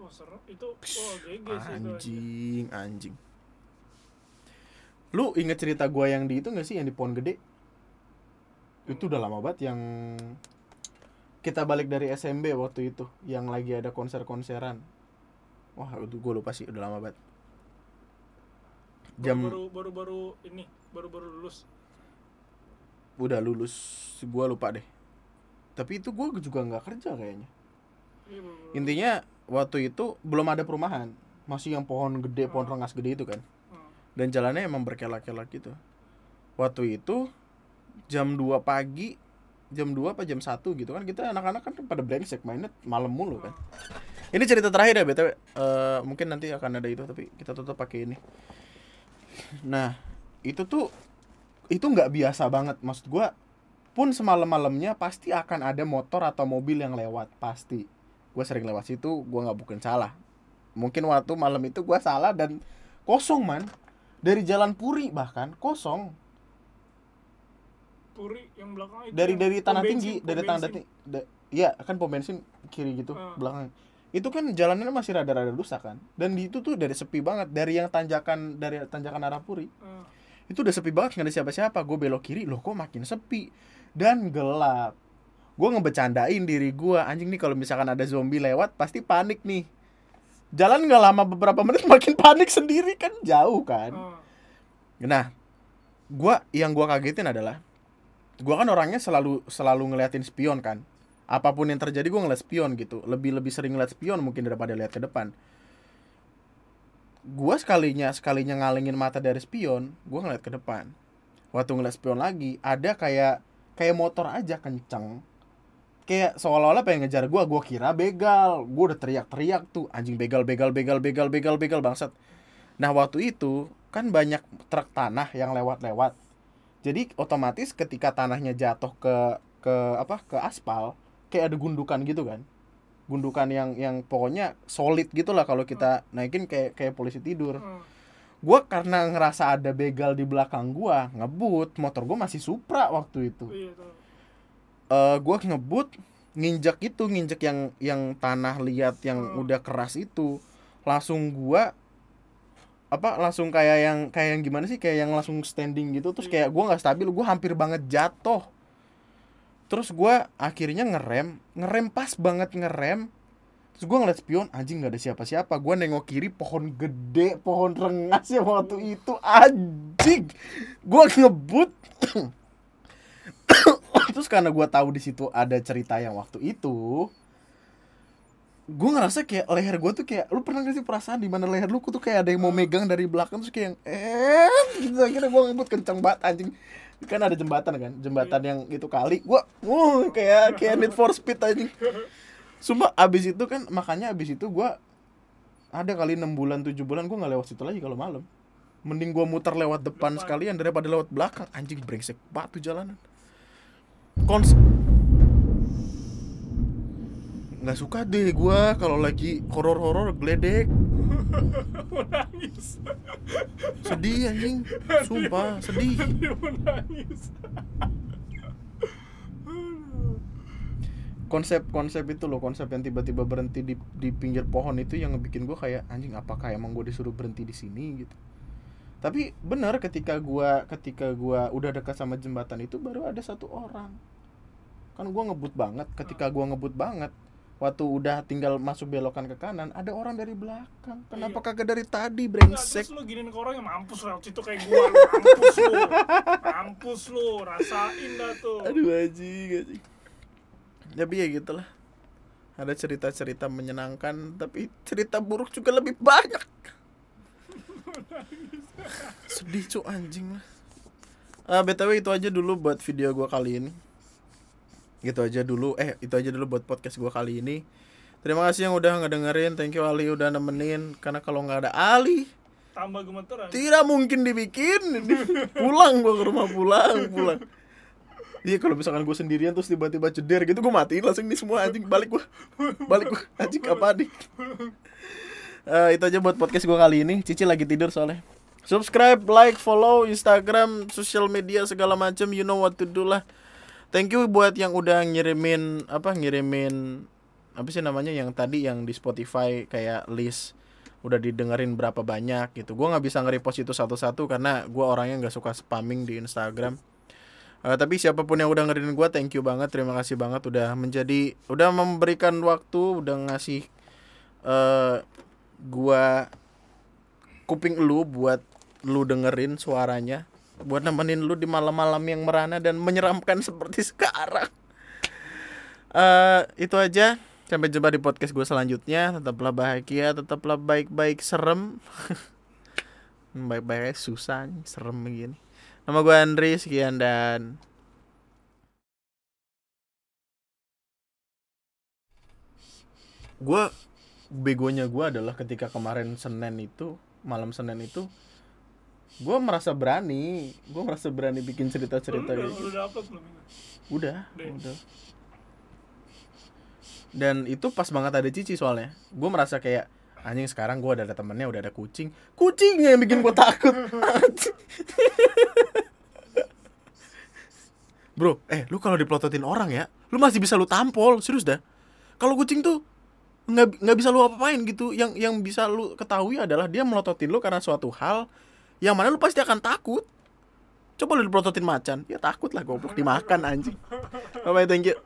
Oh 0.00 0.10
itu 0.48 0.68
oh 0.68 1.14
GG 1.24 1.46
sih 1.48 1.72
itu 1.80 1.92
anjing 1.92 2.66
anjing. 2.72 3.14
Lu 5.14 5.30
inget 5.38 5.60
cerita 5.60 5.86
gua 5.86 6.10
yang 6.10 6.26
di 6.26 6.42
itu 6.42 6.50
gak 6.50 6.66
sih 6.66 6.76
yang 6.76 6.84
di 6.88 6.92
pohon 6.92 7.14
gede 7.14 7.38
itu 8.84 9.08
udah 9.08 9.16
lama 9.16 9.40
banget 9.40 9.72
yang 9.72 9.78
kita 11.40 11.64
balik 11.64 11.88
dari 11.88 12.08
SMB 12.08 12.56
waktu 12.56 12.92
itu 12.92 13.04
yang 13.24 13.48
lagi 13.48 13.76
ada 13.76 13.92
konser-konseran. 13.92 14.80
Wah 15.76 15.90
itu 16.00 16.16
gue 16.16 16.32
lupa 16.32 16.52
sih 16.52 16.64
udah 16.64 16.80
lama 16.80 16.98
banget. 17.00 17.16
Jam 19.14 19.38
baru 19.40 19.70
baru 19.70 19.90
baru 19.94 20.20
ini 20.42 20.64
baru 20.90 21.06
baru 21.06 21.26
lulus. 21.38 21.62
Udah 23.14 23.38
lulus 23.38 23.74
gua 24.26 24.50
lupa 24.50 24.74
deh. 24.74 24.82
Tapi 25.74 26.02
itu 26.02 26.10
gue 26.10 26.40
juga 26.42 26.64
nggak 26.64 26.82
kerja 26.82 27.14
kayaknya. 27.14 27.46
Iya, 28.26 28.40
baru- 28.42 28.56
baru- 28.58 28.74
intinya 28.74 29.10
waktu 29.46 29.92
itu 29.92 30.16
belum 30.24 30.46
ada 30.50 30.66
perumahan. 30.66 31.12
Masih 31.44 31.76
yang 31.76 31.84
pohon 31.84 32.24
gede 32.24 32.48
pohon 32.48 32.64
rengas 32.66 32.92
gede 32.92 33.14
itu 33.14 33.24
kan. 33.24 33.40
Hmm. 33.70 33.90
dan 34.14 34.30
jalannya 34.30 34.64
emang 34.64 34.82
berkelak-kelak 34.82 35.50
gitu. 35.50 35.74
Waktu 36.54 36.98
itu 36.98 37.26
jam 38.10 38.36
2 38.36 38.60
pagi 38.60 39.16
jam 39.74 39.90
2 39.90 40.14
apa 40.14 40.22
jam 40.22 40.38
1 40.38 40.62
gitu 40.62 40.90
kan. 40.94 41.02
Kita 41.02 41.34
anak-anak 41.34 41.62
kan 41.66 41.72
pada 41.84 42.00
brengsek 42.00 42.46
mainnya 42.46 42.70
malam 42.86 43.10
mulu 43.10 43.42
kan. 43.42 43.52
Ini 44.30 44.44
cerita 44.46 44.70
terakhir 44.70 45.02
ya 45.02 45.04
btw 45.06 45.28
Eh, 45.34 46.00
mungkin 46.06 46.26
nanti 46.30 46.50
akan 46.50 46.78
ada 46.82 46.88
itu 46.90 47.02
tapi 47.06 47.30
kita 47.34 47.52
tutup 47.52 47.74
pakai 47.74 48.06
ini. 48.06 48.16
Nah 49.66 49.98
itu 50.46 50.62
tuh 50.64 50.94
itu 51.66 51.84
nggak 51.84 52.10
biasa 52.14 52.46
banget. 52.46 52.76
Maksud 52.80 53.10
gua 53.10 53.34
pun 53.94 54.10
semalam-malamnya 54.10 54.98
pasti 54.98 55.30
akan 55.30 55.70
ada 55.70 55.86
motor 55.86 56.26
atau 56.26 56.46
mobil 56.46 56.82
yang 56.82 56.98
lewat 56.98 57.30
pasti. 57.38 57.86
Gue 58.34 58.42
sering 58.42 58.66
lewat 58.66 58.90
situ 58.90 59.22
gue 59.22 59.40
nggak 59.40 59.54
bukan 59.54 59.78
salah. 59.78 60.10
Mungkin 60.74 61.06
waktu 61.06 61.38
malam 61.38 61.62
itu 61.62 61.86
gue 61.86 61.98
salah 62.02 62.34
dan 62.34 62.58
kosong 63.06 63.46
man. 63.46 63.62
Dari 64.18 64.42
jalan 64.42 64.74
Puri 64.74 65.14
bahkan 65.14 65.54
kosong 65.62 66.10
Puri 68.14 68.46
yang 68.54 68.72
belakang 68.72 69.00
itu 69.04 69.12
dari 69.12 69.34
dari 69.34 69.58
tanah 69.58 69.82
tinggi 69.82 70.12
dari 70.18 70.40
tanah 70.40 70.60
tinggi 70.64 70.86
da- 71.02 71.26
iya 71.50 71.74
kan 71.76 71.94
pom 71.94 72.06
bensin 72.06 72.38
kiri 72.68 72.94
gitu 72.96 73.12
Ah. 73.12 73.34
belakang. 73.34 73.68
Itu 74.10 74.30
kan 74.30 74.46
jalannya 74.48 74.86
masih 74.88 75.12
rada-rada 75.12 75.50
rusak 75.50 75.82
kan? 75.82 75.98
Dan 76.14 76.32
di 76.32 76.46
itu 76.46 76.58
tuh 76.58 76.74
dari 76.74 76.94
sepi 76.94 77.18
banget. 77.18 77.50
Dari 77.50 77.74
yang 77.74 77.86
tanjakan 77.88 78.56
dari 78.56 78.78
tanjakan 78.84 79.18
arah 79.20 79.38
Puri 79.38 79.66
Ah, 79.78 80.06
itu 80.44 80.60
udah 80.60 80.70
sepi 80.70 80.88
banget 80.88 81.18
nggak 81.18 81.26
ada 81.26 81.34
siapa-siapa. 81.34 81.78
Gue 81.80 81.98
belok 81.98 82.22
kiri 82.22 82.42
loh 82.44 82.58
kok 82.58 82.72
makin 82.72 83.02
sepi? 83.02 83.50
Dan 83.90 84.30
gelap. 84.30 84.94
Gue 85.54 85.68
ngebecandain 85.68 86.42
diri 86.42 86.70
gue 86.70 86.96
anjing 86.96 87.26
nih 87.26 87.38
kalau 87.38 87.54
misalkan 87.54 87.86
ada 87.86 88.02
zombie 88.04 88.38
lewat 88.38 88.74
pasti 88.74 88.98
panik 88.98 89.42
nih. 89.42 89.66
Jalan 90.50 90.86
nggak 90.86 91.02
lama 91.02 91.22
beberapa 91.24 91.60
menit 91.62 91.82
makin 91.90 92.14
panik 92.14 92.46
sendiri 92.48 92.94
kan? 92.94 93.10
Jauh 93.20 93.62
kan? 93.62 93.90
Ah. 93.90 94.18
nah 94.96 95.24
gua 96.06 96.46
yang 96.48 96.70
gua 96.70 96.86
kagetin 96.86 97.26
adalah 97.26 97.58
gua 98.42 98.62
kan 98.62 98.68
orangnya 98.70 98.98
selalu 98.98 99.44
selalu 99.46 99.94
ngeliatin 99.94 100.24
spion 100.26 100.58
kan. 100.58 100.82
Apa 101.24 101.54
pun 101.54 101.70
yang 101.70 101.78
terjadi 101.78 102.10
gua 102.10 102.26
ngeliat 102.26 102.42
spion 102.42 102.74
gitu. 102.74 103.04
Lebih 103.06 103.36
lebih 103.38 103.54
sering 103.54 103.76
ngeliat 103.76 103.94
spion 103.94 104.18
mungkin 104.18 104.48
daripada 104.48 104.74
lihat 104.74 104.90
ke 104.90 104.98
depan. 104.98 105.30
Gua 107.24 107.54
sekalinya 107.56 108.10
sekalinya 108.10 108.58
ngalingin 108.60 108.98
mata 108.98 109.22
dari 109.22 109.38
spion 109.38 109.94
gua 110.08 110.26
ngeliat 110.26 110.42
ke 110.42 110.50
depan. 110.50 110.90
Waktu 111.54 111.70
ngeliat 111.78 111.94
spion 111.94 112.18
lagi 112.18 112.58
ada 112.60 112.98
kayak 112.98 113.44
kayak 113.78 113.94
motor 113.94 114.26
aja 114.26 114.58
kenceng. 114.58 115.22
Kayak 116.04 116.36
seolah-olah 116.36 116.84
pengen 116.84 117.08
ngejar 117.08 117.30
gua 117.30 117.46
gua 117.46 117.62
kira 117.62 117.94
begal. 117.94 118.66
Gua 118.66 118.92
udah 118.92 118.98
teriak-teriak 118.98 119.70
tuh 119.70 119.86
anjing 119.94 120.18
begal 120.18 120.42
begal 120.42 120.74
begal 120.74 120.98
begal 120.98 121.30
begal 121.30 121.56
begal 121.56 121.80
bangsat. 121.80 122.10
Nah 122.76 122.90
waktu 122.90 123.30
itu 123.30 123.70
kan 123.94 124.10
banyak 124.10 124.42
truk 124.66 124.90
tanah 124.90 125.30
yang 125.32 125.54
lewat-lewat 125.54 126.23
jadi 126.84 127.08
otomatis 127.16 127.72
ketika 127.72 128.12
tanahnya 128.12 128.52
jatuh 128.52 128.92
ke 129.00 129.16
ke 129.64 129.74
apa 129.96 130.20
ke 130.28 130.36
aspal 130.36 130.92
kayak 131.32 131.48
ada 131.48 131.56
gundukan 131.56 132.04
gitu 132.04 132.28
kan. 132.28 132.44
Gundukan 133.08 133.48
yang 133.48 133.72
yang 133.80 134.04
pokoknya 134.04 134.52
solid 134.68 135.08
gitu 135.08 135.32
lah 135.32 135.48
kalau 135.48 135.64
kita 135.64 136.04
naikin 136.12 136.44
kayak 136.44 136.76
kayak 136.76 136.92
polisi 136.92 137.18
tidur. 137.24 137.58
Hmm. 137.58 137.80
gua 138.44 138.60
karena 138.60 139.08
ngerasa 139.08 139.56
ada 139.56 139.72
begal 139.72 140.12
di 140.12 140.28
belakang 140.28 140.76
gua 140.76 141.08
ngebut 141.16 141.80
motor 141.80 142.04
gua 142.04 142.28
masih 142.28 142.44
Supra 142.44 142.92
waktu 142.92 143.32
itu. 143.32 143.48
Iya 143.48 143.72
eh 144.92 145.16
gua 145.24 145.40
ngebut 145.40 145.96
nginjek 146.36 146.92
itu 146.92 147.08
nginjek 147.08 147.40
yang 147.40 147.58
yang 147.80 148.00
tanah 148.20 148.60
liat 148.60 149.00
yang 149.00 149.32
Hmm. 149.32 149.40
udah 149.40 149.64
keras 149.64 149.96
itu. 149.96 150.44
Langsung 150.84 151.32
gua 151.32 151.72
apa 152.94 153.18
langsung 153.18 153.50
kayak 153.50 153.78
yang 153.82 153.98
kayak 154.14 154.38
yang 154.38 154.42
gimana 154.46 154.70
sih 154.70 154.78
kayak 154.78 155.06
yang 155.06 155.10
langsung 155.10 155.42
standing 155.42 155.90
gitu 155.98 156.14
terus 156.14 156.30
kayak 156.30 156.54
gua 156.54 156.70
nggak 156.70 156.82
stabil 156.82 157.10
gua 157.10 157.34
hampir 157.34 157.52
banget 157.58 157.82
jatuh. 157.90 158.46
Terus 159.66 159.90
gua 159.90 160.30
akhirnya 160.38 160.86
ngerem 160.86 161.42
ngerem 161.58 161.90
pas 161.90 162.14
banget 162.14 162.54
ngerem. 162.54 163.10
Terus 163.74 163.84
gua 163.90 164.06
ngeliat 164.06 164.18
spion 164.22 164.46
anjing 164.54 164.78
nggak 164.78 164.94
ada 164.94 165.02
siapa-siapa. 165.02 165.54
Gua 165.58 165.74
nengok 165.74 166.06
kiri 166.06 166.30
pohon 166.30 166.70
gede 166.78 167.34
pohon 167.42 167.74
rengas 167.74 168.30
ya 168.30 168.46
waktu 168.46 168.94
itu 168.94 169.18
anjing. 169.18 170.30
Gua 170.86 171.10
ngebut. 171.10 171.74
Terus 174.14 174.30
karena 174.30 174.54
gua 174.54 174.70
tahu 174.70 174.94
di 174.94 175.02
situ 175.02 175.26
ada 175.34 175.58
cerita 175.58 175.98
yang 175.98 176.14
waktu 176.14 176.54
itu 176.54 177.10
gue 178.64 178.90
ngerasa 178.96 179.28
kayak 179.28 179.44
leher 179.44 179.76
gue 179.76 179.92
tuh 179.92 180.04
kayak 180.08 180.32
lu 180.32 180.40
pernah 180.40 180.64
gak 180.64 180.80
sih 180.80 180.84
perasaan 180.84 181.20
di 181.20 181.28
mana 181.28 181.44
leher 181.44 181.68
lu 181.68 181.84
tuh 181.84 182.00
kayak 182.00 182.24
ada 182.24 182.30
yang 182.32 182.40
mau 182.40 182.48
megang 182.48 182.88
dari 182.88 183.04
belakang 183.04 183.44
terus 183.44 183.52
kayak 183.52 183.66
yang 183.72 183.76
eh 183.84 184.64
gitu. 184.80 184.98
Akhirnya 185.04 185.28
gue 185.28 185.42
ngebut 185.52 185.68
kencang 185.68 185.98
banget 186.00 186.20
anjing. 186.24 186.50
Kan 187.04 187.20
ada 187.20 187.36
jembatan 187.36 187.72
kan 187.76 187.92
jembatan 188.00 188.40
yang 188.40 188.58
itu 188.72 188.88
kali. 188.88 189.20
Gue 189.20 189.40
uh 189.68 190.08
kayak 190.08 190.56
kayak 190.56 190.74
need 190.80 190.96
for 190.96 191.12
speed 191.12 191.36
anjing. 191.44 191.68
Sumpah 192.56 192.96
abis 192.96 193.36
itu 193.36 193.44
kan 193.44 193.68
makanya 193.68 194.08
abis 194.16 194.32
itu 194.32 194.48
gue 194.48 194.68
ada 195.68 195.92
kali 195.92 196.16
6 196.16 196.24
bulan 196.32 196.64
7 196.64 196.72
bulan 196.88 197.04
gue 197.04 197.16
nggak 197.20 197.32
lewat 197.36 197.46
situ 197.52 197.60
lagi 197.68 197.84
kalau 197.84 198.00
malam. 198.00 198.24
Mending 198.80 199.12
gue 199.12 199.24
muter 199.28 199.52
lewat 199.52 199.84
depan 199.84 200.16
Depan. 200.16 200.24
sekalian 200.24 200.56
daripada 200.56 200.88
lewat 200.88 201.12
belakang. 201.12 201.44
Anjing 201.52 201.84
brengsek 201.84 202.16
batu 202.32 202.56
jalanan. 202.56 202.96
Kons 204.24 204.56
nggak 207.64 207.80
suka 207.80 208.04
deh 208.04 208.28
gue 208.28 208.60
kalau 208.76 209.00
lagi 209.00 209.40
horor 209.48 209.80
horor 209.80 210.12
geledek. 210.12 210.68
Mau 211.88 212.04
nangis. 212.12 212.76
Sedih 213.80 214.28
anjing. 214.28 214.68
Sumpah 215.08 215.64
sedih. 215.64 215.96
Dia 216.20 216.36
mau 216.36 216.52
nangis. 216.52 217.32
Konsep 221.32 221.64
konsep 221.72 222.04
itu 222.12 222.28
loh 222.28 222.38
konsep 222.38 222.68
yang 222.68 222.84
tiba-tiba 222.84 223.24
berhenti 223.24 223.64
di 223.64 223.74
di 223.96 224.12
pinggir 224.12 224.44
pohon 224.44 224.76
itu 224.76 225.00
yang 225.00 225.16
ngebikin 225.16 225.48
gue 225.48 225.56
kayak 225.56 225.88
anjing 225.88 226.14
apakah 226.14 226.52
emang 226.52 226.76
gue 226.76 226.92
disuruh 226.92 227.10
berhenti 227.10 227.48
di 227.48 227.56
sini? 227.56 228.04
gitu. 228.04 228.14
Tapi 229.00 229.36
benar 229.44 229.76
ketika 229.80 230.16
gua 230.16 230.64
ketika 230.64 231.12
gua 231.12 231.52
udah 231.52 231.76
dekat 231.76 231.92
sama 231.92 232.16
jembatan 232.16 232.64
itu 232.64 232.80
baru 232.80 233.04
ada 233.04 233.20
satu 233.20 233.44
orang. 233.52 233.92
Kan 234.96 235.12
gua 235.12 235.28
ngebut 235.28 235.52
banget. 235.52 235.84
Ketika 235.92 236.32
gua 236.32 236.48
ngebut 236.48 236.72
banget 236.72 237.12
waktu 237.54 237.84
udah 237.86 238.26
tinggal 238.26 238.58
masuk 238.58 238.90
belokan 238.90 239.30
ke 239.30 239.38
kanan 239.38 239.70
ada 239.72 239.94
orang 239.94 240.18
dari 240.18 240.34
belakang. 240.34 241.06
Kenapa 241.06 241.38
Iya. 241.38 241.46
kagak 241.46 241.66
dari 241.70 241.84
tadi 241.86 242.24
brengsek? 242.26 242.84
Terus 242.90 242.92
lu 242.92 243.02
giniin 243.06 243.30
ke 243.30 243.38
orang 243.38 243.54
yang 243.56 243.66
mampus 243.66 244.02
lewat 244.02 244.22
situ 244.26 244.40
kayak 244.42 244.60
gua. 244.66 244.84
Lu 244.90 244.96
mampus 244.98 245.56
lu. 245.56 245.74
Mampus 246.42 247.02
lu 247.14 247.26
rasain 247.46 248.10
dah 248.18 248.32
tuh. 248.42 248.58
Aduh 248.66 248.90
anjing 248.90 249.48
anjing. 249.62 249.82
Tapi 250.94 251.14
ya 251.14 251.26
gitulah. 251.30 251.66
Ada 252.54 252.74
cerita-cerita 252.74 253.50
menyenangkan 253.50 254.38
tapi 254.38 254.70
cerita 254.86 255.18
buruk 255.18 255.50
juga 255.50 255.74
lebih 255.74 255.94
banyak. 255.98 256.42
Sedih 259.26 259.64
cu 259.66 259.80
anjing 259.86 260.38
lah. 260.38 260.44
Ah, 261.44 261.60
btw 261.60 262.00
itu 262.00 262.08
aja 262.08 262.28
dulu 262.32 262.56
buat 262.56 262.80
video 262.80 263.12
gua 263.12 263.28
kali 263.28 263.60
ini 263.60 263.70
gitu 265.04 265.20
aja 265.20 265.44
dulu. 265.44 265.76
Eh 265.76 266.00
itu 266.00 266.14
aja 266.16 266.32
dulu 266.32 266.56
buat 266.56 266.64
podcast 266.64 266.96
gua 266.96 267.12
kali 267.12 267.44
ini. 267.44 267.60
Terima 268.24 268.48
kasih 268.48 268.72
yang 268.72 268.74
udah 268.74 269.04
ngedengerin. 269.04 269.52
Thank 269.52 269.76
you 269.76 269.84
Ali 269.84 270.08
udah 270.08 270.32
nemenin. 270.32 270.96
Karena 270.96 271.20
kalau 271.20 271.44
nggak 271.44 271.68
ada 271.68 271.72
Ali 271.76 272.24
tambah 272.74 273.06
gemeteran 273.06 273.52
tidak 273.54 273.84
mungkin 273.86 274.26
dibikin. 274.26 274.82
Pulang 275.54 276.02
gua 276.02 276.14
ke 276.18 276.24
rumah 276.26 276.46
pulang 276.48 276.98
pulang. 277.12 277.40
Iya 278.44 278.60
kalau 278.60 278.76
misalkan 278.76 279.08
gue 279.08 279.16
sendirian 279.16 279.56
terus 279.56 279.72
tiba-tiba 279.72 280.12
ceder 280.12 280.44
gitu 280.44 280.60
gue 280.60 280.68
matiin 280.68 281.00
langsung 281.00 281.24
nih 281.24 281.38
semua 281.40 281.64
anjing. 281.64 281.84
Balik 281.88 282.12
gua. 282.12 282.24
Balik 282.92 283.08
gua. 283.08 283.20
Anjing 283.40 283.64
apa 283.64 283.96
nih? 283.96 284.08
Eh, 285.64 285.96
itu 285.96 286.04
aja 286.04 286.18
buat 286.20 286.36
podcast 286.36 286.68
gue 286.68 286.76
kali 286.76 287.08
ini. 287.08 287.24
Cici 287.24 287.48
lagi 287.48 287.64
tidur 287.64 287.88
soalnya. 287.88 288.20
Subscribe 288.68 289.24
like 289.28 289.56
follow 289.56 290.04
Instagram 290.04 290.92
sosial 290.92 291.24
media 291.28 291.64
segala 291.64 291.96
macam 291.96 292.28
you 292.36 292.44
know 292.44 292.60
what 292.60 292.76
to 292.76 292.84
do 292.84 293.04
lah 293.04 293.24
thank 293.94 294.10
you 294.10 294.26
buat 294.26 294.58
yang 294.58 294.74
udah 294.74 295.06
ngirimin 295.06 295.86
apa 295.86 296.10
ngirimin 296.18 297.06
apa 297.54 297.68
sih 297.70 297.78
namanya 297.78 298.10
yang 298.10 298.34
tadi 298.34 298.66
yang 298.66 298.82
di 298.82 298.90
Spotify 298.90 299.70
kayak 299.70 300.10
list 300.10 300.58
udah 301.06 301.22
didengerin 301.22 301.78
berapa 301.78 302.02
banyak 302.02 302.56
gitu. 302.58 302.74
Gue 302.74 302.90
nggak 302.90 303.04
bisa 303.04 303.22
nge-repost 303.22 303.62
itu 303.62 303.70
satu-satu 303.70 304.26
karena 304.26 304.66
gue 304.66 304.82
orangnya 304.82 305.22
nggak 305.22 305.36
suka 305.36 305.54
spamming 305.54 306.08
di 306.08 306.18
Instagram. 306.18 306.74
Eh, 307.62 307.76
tapi 307.78 308.00
siapa 308.00 308.26
pun 308.26 308.40
yang 308.40 308.50
udah 308.50 308.66
ngedengerin 308.66 308.96
gue 308.96 309.08
thank 309.12 309.30
you 309.36 309.44
banget 309.44 309.70
terima 309.70 309.94
kasih 309.94 310.18
banget 310.18 310.42
udah 310.48 310.74
menjadi 310.74 311.38
udah 311.46 311.70
memberikan 311.70 312.34
waktu 312.42 313.04
udah 313.04 313.30
ngasih 313.30 313.62
eh 314.44 314.96
gua 315.64 316.28
kuping 317.48 317.80
lu 317.80 318.04
buat 318.04 318.44
lu 318.84 319.08
dengerin 319.08 319.56
suaranya 319.56 320.28
buat 320.64 320.80
nemenin 320.80 321.20
lu 321.22 321.36
di 321.36 321.44
malam-malam 321.44 322.00
yang 322.08 322.24
merana 322.24 322.58
dan 322.58 322.80
menyeramkan 322.80 323.44
seperti 323.44 323.84
sekarang. 323.92 324.48
Eh 325.94 326.42
itu 326.66 326.74
aja. 326.74 327.20
Sampai 327.44 327.68
jumpa 327.68 327.92
di 327.92 328.00
podcast 328.00 328.32
gue 328.32 328.42
selanjutnya. 328.42 329.20
Tetaplah 329.20 329.52
bahagia 329.52 330.16
tetaplah 330.16 330.56
baik-baik 330.56 331.20
serem. 331.20 331.78
Baik-baik 333.34 333.98
susah 333.98 334.46
serem 334.62 334.94
begini. 335.02 335.36
Nama 335.84 335.98
gue 336.00 336.14
Andri 336.16 336.50
sekian 336.56 336.96
dan 336.96 337.60
gue 343.42 343.62
begonya 344.32 344.88
gue 344.88 345.04
adalah 345.04 345.36
ketika 345.36 345.68
kemarin 345.68 346.16
Senin 346.16 346.56
itu 346.56 346.96
malam 347.20 347.52
Senin 347.52 347.84
itu 347.84 348.08
gue 349.20 349.36
merasa 349.38 349.70
berani. 349.70 350.50
Gue 350.66 350.82
merasa 350.82 351.06
berani 351.10 351.40
bikin 351.44 351.70
udah, 351.70 351.78
kayak 351.78 352.50
gitu. 352.50 352.66
udah 352.70 352.84
udah 352.90 353.12
Udah. 353.92 354.16
udah. 354.32 354.76
Dan 357.14 357.46
itu 357.46 357.70
pas 357.70 357.86
banget 357.94 358.12
ada 358.18 358.26
Cici 358.26 358.58
soalnya. 358.58 358.90
Gue 359.14 359.30
merasa 359.30 359.62
kayak 359.62 359.86
anjing 360.24 360.48
sekarang 360.50 360.80
gue 360.82 360.90
udah 360.98 361.04
ada 361.06 361.14
temennya 361.14 361.46
udah 361.46 361.60
ada 361.62 361.70
kucing. 361.70 362.10
Kucingnya 362.34 362.96
yang 362.96 363.00
bikin 363.04 363.22
gue 363.22 363.30
takut. 363.30 363.70
Bro 368.14 368.38
eh 368.46 368.62
lu 368.70 368.78
kalau 368.78 368.94
dipelototin 368.94 369.42
orang 369.42 369.74
ya 369.74 369.90
lu 370.10 370.18
masih 370.18 370.42
bisa 370.42 370.58
lu 370.58 370.66
tampol. 370.66 371.22
Serius 371.22 371.46
dah. 371.46 371.58
Kalau 372.18 372.34
kucing 372.34 372.62
tuh 372.62 372.82
nggak 373.44 373.78
nggak 373.84 373.96
bisa 373.98 374.08
lu 374.10 374.22
apa-apain 374.26 374.62
gitu. 374.66 374.90
Yang 374.90 375.18
yang 375.18 375.34
bisa 375.42 375.70
lu 375.70 375.94
ketahui 375.94 376.38
adalah 376.38 376.66
dia 376.66 376.82
melototin 376.82 377.30
lu 377.30 377.38
karena 377.38 377.62
suatu 377.62 377.90
hal 377.94 378.26
yang 378.84 378.92
mana 378.92 379.08
lu 379.08 379.16
pasti 379.16 379.40
akan 379.40 379.64
takut. 379.64 380.04
Coba 381.00 381.16
lu 381.16 381.24
dipelototin 381.24 381.64
macan. 381.64 381.98
Ya 382.04 382.20
takut 382.20 382.52
lah 382.52 382.60
goblok. 382.60 382.92
Dimakan 382.92 383.40
anjing. 383.48 383.78
Bye 384.44 384.52
bye 384.52 384.68
thank 384.68 384.84
you 384.92 384.96